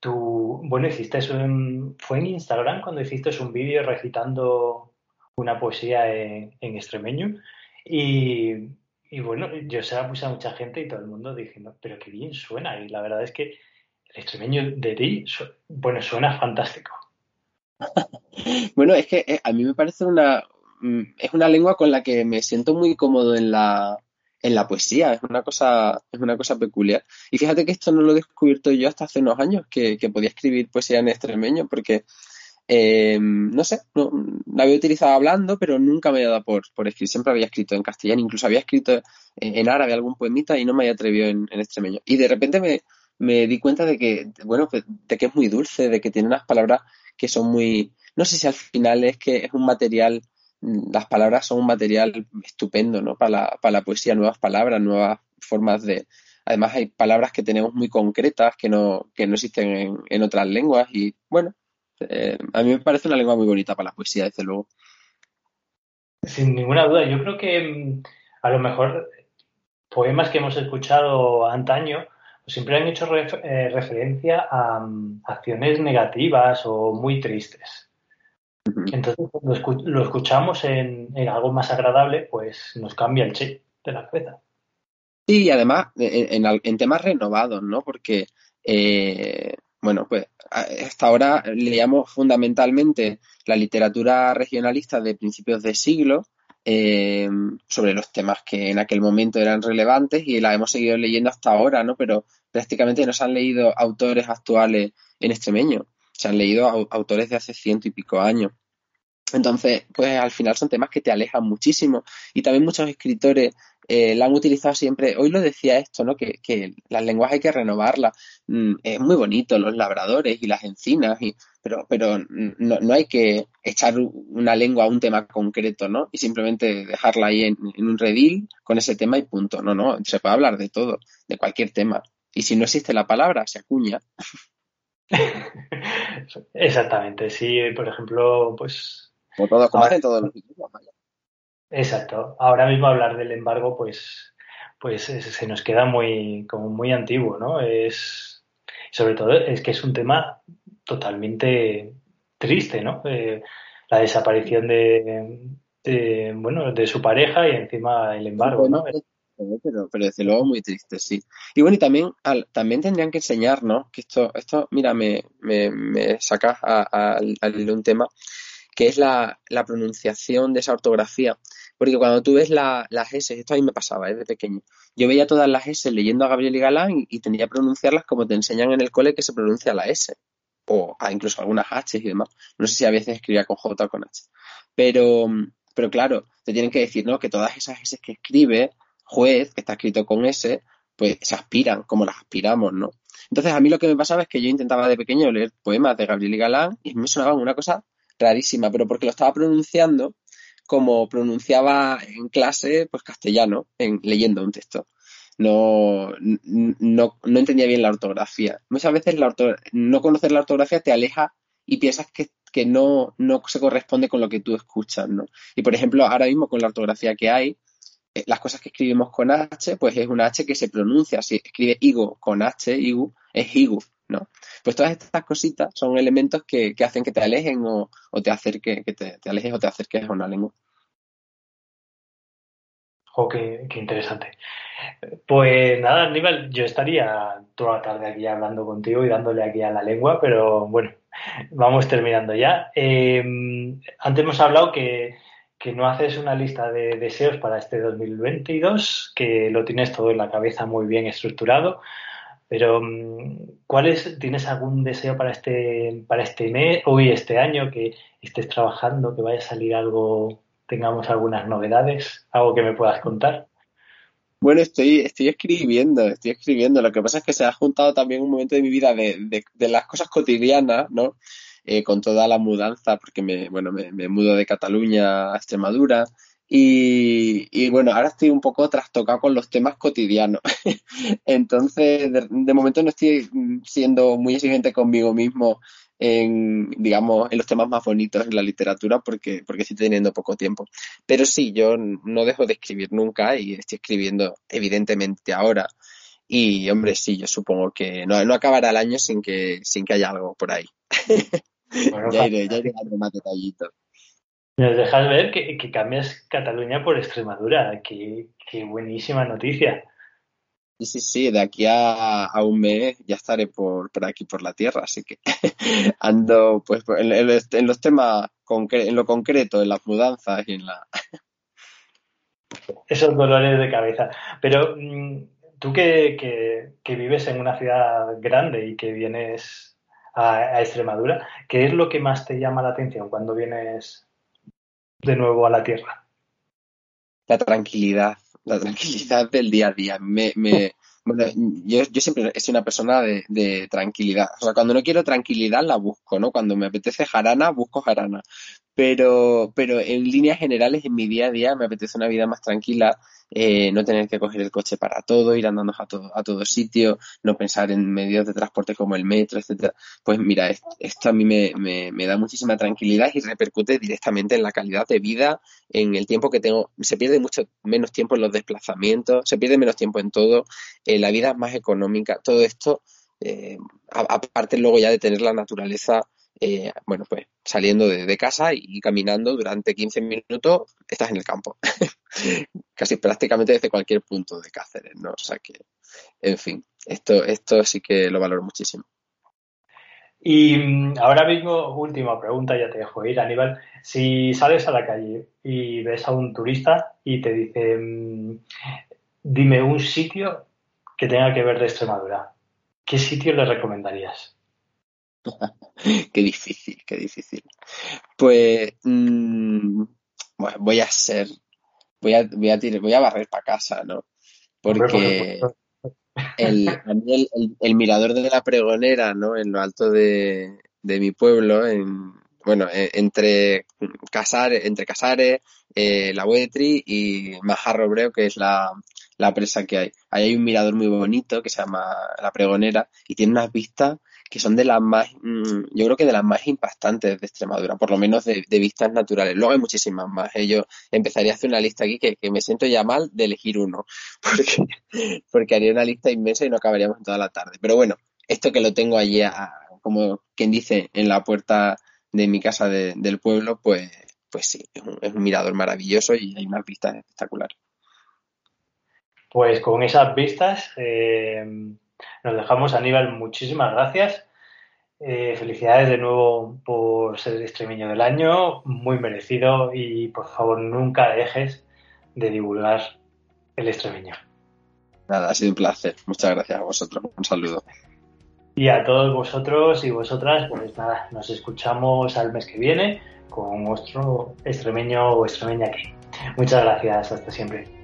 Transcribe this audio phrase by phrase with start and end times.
[0.00, 4.94] tú, bueno, hiciste en, fue en Instagram cuando hiciste un vídeo recitando
[5.34, 7.40] una poesía en, en extremeño
[7.84, 8.68] y
[9.12, 11.98] y bueno, yo se la puse a mucha gente y todo el mundo diciendo, pero
[11.98, 12.80] qué bien suena.
[12.80, 15.26] Y la verdad es que el extremeño de ti,
[15.68, 16.92] bueno, suena fantástico.
[18.74, 20.42] bueno, es que eh, a mí me parece una,
[20.80, 23.98] mm, es una lengua con la que me siento muy cómodo en la,
[24.40, 27.04] en la poesía, es una cosa, es una cosa peculiar.
[27.30, 30.08] Y fíjate que esto no lo he descubierto yo hasta hace unos años, que, que
[30.08, 32.06] podía escribir poesía en extremeño, porque
[32.68, 34.10] eh, no sé, no,
[34.46, 37.08] la había utilizado hablando, pero nunca me había dado por, por escribir.
[37.08, 39.02] Siempre había escrito en castellano, incluso había escrito
[39.36, 42.00] en, árabe algún poemita y no me había atrevido en, extremeño.
[42.04, 42.82] Y de repente me,
[43.18, 46.44] me, di cuenta de que, bueno, de que es muy dulce, de que tiene unas
[46.44, 46.80] palabras
[47.16, 50.22] que son muy, no sé si al final es que es un material
[50.62, 53.16] las palabras son un material estupendo, ¿no?
[53.16, 56.06] Para la, para la poesía, nuevas palabras, nuevas formas de...
[56.44, 60.88] Además hay palabras que tenemos muy concretas que no, que no existen en, otras lenguas
[60.92, 61.54] y, bueno,
[62.08, 64.66] eh, a mí me parece una lengua muy bonita para la poesía, desde luego.
[66.22, 68.02] Sin ninguna duda, yo creo que mm,
[68.42, 69.10] a lo mejor
[69.88, 72.06] poemas que hemos escuchado antaño
[72.44, 77.88] pues siempre han hecho eh, referencia a mm, acciones negativas o muy tristes.
[78.64, 79.16] Entonces,
[79.60, 84.40] cuando lo escuchamos en, algo más agradable, pues nos cambia el chip de la cabeza.
[85.26, 87.82] Sí, y además en, temas renovados, ¿no?
[87.82, 88.26] Porque,
[88.62, 96.26] eh, bueno, pues hasta ahora leíamos fundamentalmente la literatura regionalista de principios de siglo,
[96.64, 97.28] eh,
[97.66, 101.50] sobre los temas que en aquel momento eran relevantes y la hemos seguido leyendo hasta
[101.50, 101.96] ahora, ¿no?
[101.96, 107.36] Pero prácticamente no se han leído autores actuales en extremeño, se han leído autores de
[107.36, 108.52] hace ciento y pico años.
[109.34, 113.54] Entonces, pues al final son temas que te alejan muchísimo y también muchos escritores
[113.88, 115.16] eh, la han utilizado siempre.
[115.16, 116.16] Hoy lo decía esto, ¿no?
[116.16, 118.16] Que, que las lenguas hay que renovarlas.
[118.46, 123.06] Mm, es muy bonito los labradores y las encinas, y, pero, pero no, no, hay
[123.06, 126.08] que echar una lengua a un tema concreto, ¿no?
[126.12, 129.62] Y simplemente dejarla ahí en, en un redil con ese tema y punto.
[129.62, 132.02] No, no, se puede hablar de todo, de cualquier tema.
[132.34, 134.00] Y si no existe la palabra, se acuña.
[136.54, 139.11] Exactamente, sí, por ejemplo, pues...
[139.36, 140.32] Como, todo, como hacen todos los
[141.70, 142.36] Exacto.
[142.38, 144.34] Ahora mismo hablar del embargo, pues,
[144.78, 147.60] pues se nos queda muy, como muy antiguo, ¿no?
[147.60, 148.44] Es,
[148.90, 150.42] sobre todo es que es un tema
[150.84, 151.94] totalmente
[152.36, 153.00] triste, ¿no?
[153.04, 153.42] Eh,
[153.88, 158.84] la desaparición de, bueno, de su pareja y encima el embargo, ¿no?
[158.84, 161.22] Pero, pero desde luego muy triste, sí.
[161.54, 162.12] Y bueno, y también,
[162.52, 168.06] también tendrían que enseñarnos, que esto, esto mira, me, me, me saca al un tema,
[168.74, 171.38] que es la, la, pronunciación de esa ortografía.
[171.78, 174.60] Porque cuando tú ves las S, esto a mí me pasaba desde pequeño,
[174.96, 178.26] yo veía todas las S leyendo a Gabriel y Galán y, tendría que pronunciarlas como
[178.26, 180.14] te enseñan en el cole que se pronuncia la S,
[180.66, 182.28] o incluso algunas H y demás.
[182.58, 184.22] No sé si a veces escribía con J o con H.
[184.74, 185.26] Pero,
[185.74, 187.18] pero claro, te tienen que decir, ¿no?
[187.18, 188.70] Que todas esas S que escribe,
[189.04, 190.62] juez, que está escrito con S,
[190.96, 192.90] pues se aspiran, como las aspiramos, ¿no?
[193.30, 195.96] Entonces, a mí lo que me pasaba es que yo intentaba de pequeño leer poemas
[195.96, 197.84] de Gabriel y Galán y me sonaban una cosa
[198.18, 200.14] rarísima, pero porque lo estaba pronunciando
[200.66, 204.86] como pronunciaba en clase, pues castellano, en, leyendo un texto.
[205.38, 208.60] No, no, no entendía bien la ortografía.
[208.68, 209.34] Muchas veces la
[209.72, 211.34] no conocer la ortografía te aleja
[211.66, 215.24] y piensas que, que no, no se corresponde con lo que tú escuchas, ¿no?
[215.56, 217.58] Y por ejemplo, ahora mismo con la ortografía que hay,
[218.26, 221.22] las cosas que escribimos con H, pues es una H que se pronuncia.
[221.22, 224.28] Si escribe Igo con H, Igu, es Igu, ¿no?
[224.62, 227.90] Pues todas estas cositas son elementos que, hacen que te alejen o,
[228.22, 230.52] te acerques, que te, alejes o te acerques a una lengua.
[233.14, 234.32] Oh, qué, interesante.
[235.26, 239.70] Pues nada, Aníbal, yo estaría toda la tarde aquí hablando contigo y dándole aquí a
[239.70, 240.92] la lengua, pero bueno,
[241.50, 242.70] vamos terminando ya.
[242.74, 245.16] Em, antes hemos hablado que,
[245.62, 250.18] que, no haces una lista de deseos para este 2022, que lo tienes todo en
[250.18, 251.80] la cabeza muy bien estructurado,
[252.48, 257.70] pero mm, ¿cuál es, ¿tienes algún deseo para este, para este mes, hoy, este año,
[257.70, 262.98] que estés trabajando, que vaya a salir algo tengamos algunas novedades, algo que me puedas
[263.02, 263.46] contar.
[264.40, 266.80] Bueno, estoy, estoy escribiendo, estoy escribiendo.
[266.80, 269.44] Lo que pasa es que se ha juntado también un momento de mi vida de,
[269.52, 271.16] de, las cosas cotidianas, ¿no?
[271.64, 276.04] Eh, con toda la mudanza, porque me, bueno, me, mudo de Cataluña a Extremadura.
[276.48, 280.42] Y, y, bueno, ahora estoy un poco trastocado con los temas cotidianos.
[281.24, 283.30] Entonces, de, momento no estoy
[283.64, 285.60] siendo muy exigente conmigo mismo
[286.00, 290.36] en, digamos, en los temas más bonitos en la literatura porque, porque estoy teniendo poco
[290.36, 290.66] tiempo.
[291.06, 295.68] Pero sí, yo no dejo de escribir nunca y estoy escribiendo evidentemente ahora.
[296.26, 299.94] Y hombre, sí, yo supongo que no, no acabará el año sin que, sin que
[299.94, 300.66] haya algo por ahí.
[302.12, 303.70] ya iré, ya iré dando más detallitos.
[304.56, 307.80] Nos dejas ver que, que cambias Cataluña por Extremadura.
[307.82, 309.84] Qué, qué buenísima noticia.
[310.78, 314.52] Sí, sí, sí, de aquí a, un mes ya estaré por, por aquí, por la
[314.52, 315.18] tierra, así que
[316.00, 320.86] ando pues en, los temas, en lo concreto, en las mudanzas y en la...
[322.88, 324.10] Esos dolores de cabeza.
[324.40, 325.24] Pero mm,
[325.58, 329.71] tú que, que, vives en una ciudad grande y que vienes
[330.14, 334.06] a, Extremadura, ¿qué es lo que más te llama la atención cuando vienes
[334.98, 336.06] de nuevo a la tierra?
[337.26, 339.98] La tranquilidad la tranquilidad del día a día.
[340.00, 340.72] Me, me,
[341.04, 341.24] bueno,
[341.64, 344.28] yo, yo siempre he sido una persona de, de, tranquilidad.
[344.40, 346.30] O sea, cuando no quiero tranquilidad la busco, ¿no?
[346.30, 348.22] Cuando me apetece jarana, busco jarana.
[348.74, 352.40] Pero, pero en líneas generales, en mi día a día, me apetece una vida más
[352.40, 352.98] tranquila,
[353.30, 356.44] eh, no tener que coger el coche para todo, ir andando a todo, a todo
[356.44, 359.74] sitio, no pensar en medios de transporte como el metro, etcétera.
[360.02, 364.42] Pues mira, esto a mí me, me, me, da muchísima tranquilidad y repercute directamente en
[364.42, 366.70] la calidad de vida, en el tiempo que tengo.
[366.80, 370.44] Se pierde mucho menos tiempo en los desplazamientos, se pierde menos tiempo en todo,
[370.84, 372.82] eh, la vida es más económica, todo esto,
[373.20, 373.58] eh,
[373.90, 376.02] aparte luego ya de tener la naturaleza
[376.40, 381.56] eh, bueno, pues saliendo de, casa y caminando durante 15 minutos, estás en el campo.
[382.74, 385.10] Casi prácticamente desde cualquier punto de Cáceres, ¿no?
[385.10, 385.54] O sea que,
[386.20, 388.84] en fin, esto, esto sí que lo valoro muchísimo.
[390.20, 393.60] Y mm, ahora mismo, última pregunta, ya te dejo ir, Aníbal.
[393.82, 398.38] Si sales a la calle y ves a un turista y te dice, mm,
[399.22, 400.46] dime un sitio
[400.96, 402.32] que tenga que ver de Extremadura,
[402.84, 404.36] ¿qué sitio le recomendarías?
[406.12, 407.42] qué difícil, qué difícil.
[408.16, 409.84] Pues mm,
[410.58, 411.28] voy a ser,
[412.00, 414.04] voy a, voy a, voy a barrer para casa, ¿no?
[414.60, 415.40] Porque
[416.38, 416.68] el,
[417.60, 419.36] el, mirador de la pregonera, ¿no?
[419.36, 422.12] En lo alto de, de mi pueblo, en,
[422.44, 423.66] bueno, e, entre
[424.10, 425.40] Casares, entre Casares,
[425.74, 428.70] eh, la Huetri y Majarrobreo, que es la,
[429.16, 429.92] la presa que hay.
[430.10, 431.84] Ahí hay un mirador muy bonito que se llama
[432.20, 433.98] La Pregonera y tiene unas vistas
[434.32, 437.76] que son de las más, mm, yo creo que de las más impactantes de Extremadura,
[437.76, 439.36] por lo menos de, vistas naturales.
[439.36, 440.34] Luego hay muchísimas más.
[440.34, 440.46] ¿eh?
[440.46, 443.84] Yo empezaría a hacer una lista aquí que, me siento ya mal de elegir uno,
[445.30, 447.58] porque, haría una lista inmensa y no acabaríamos en toda la tarde.
[447.60, 449.20] Pero bueno, esto que lo tengo allí,
[449.82, 451.76] como quien dice, en la puerta
[452.10, 453.90] de mi casa del pueblo, pues,
[454.30, 457.58] pues sí, es un, mirador maravilloso y hay unas vistas espectaculares.
[459.30, 461.44] Pues con esas vistas eh,
[462.24, 464.24] nos dejamos, Aníbal, muchísimas gracias.
[465.00, 470.60] Eh, felicidades de nuevo por ser el extremeño del año, muy merecido y por favor
[470.60, 471.64] nunca dejes
[472.14, 472.80] de divulgar
[473.56, 474.14] el extremeño.
[475.08, 475.96] Nada, ha sido un placer.
[476.06, 477.04] Muchas gracias a vosotros.
[477.16, 477.64] Un saludo.
[478.54, 483.64] Y a todos vosotros y vosotras, pues nada, nos escuchamos al mes que viene con
[483.64, 485.94] nuestro extremeño o extremeña aquí.
[486.36, 487.81] Muchas gracias, hasta siempre.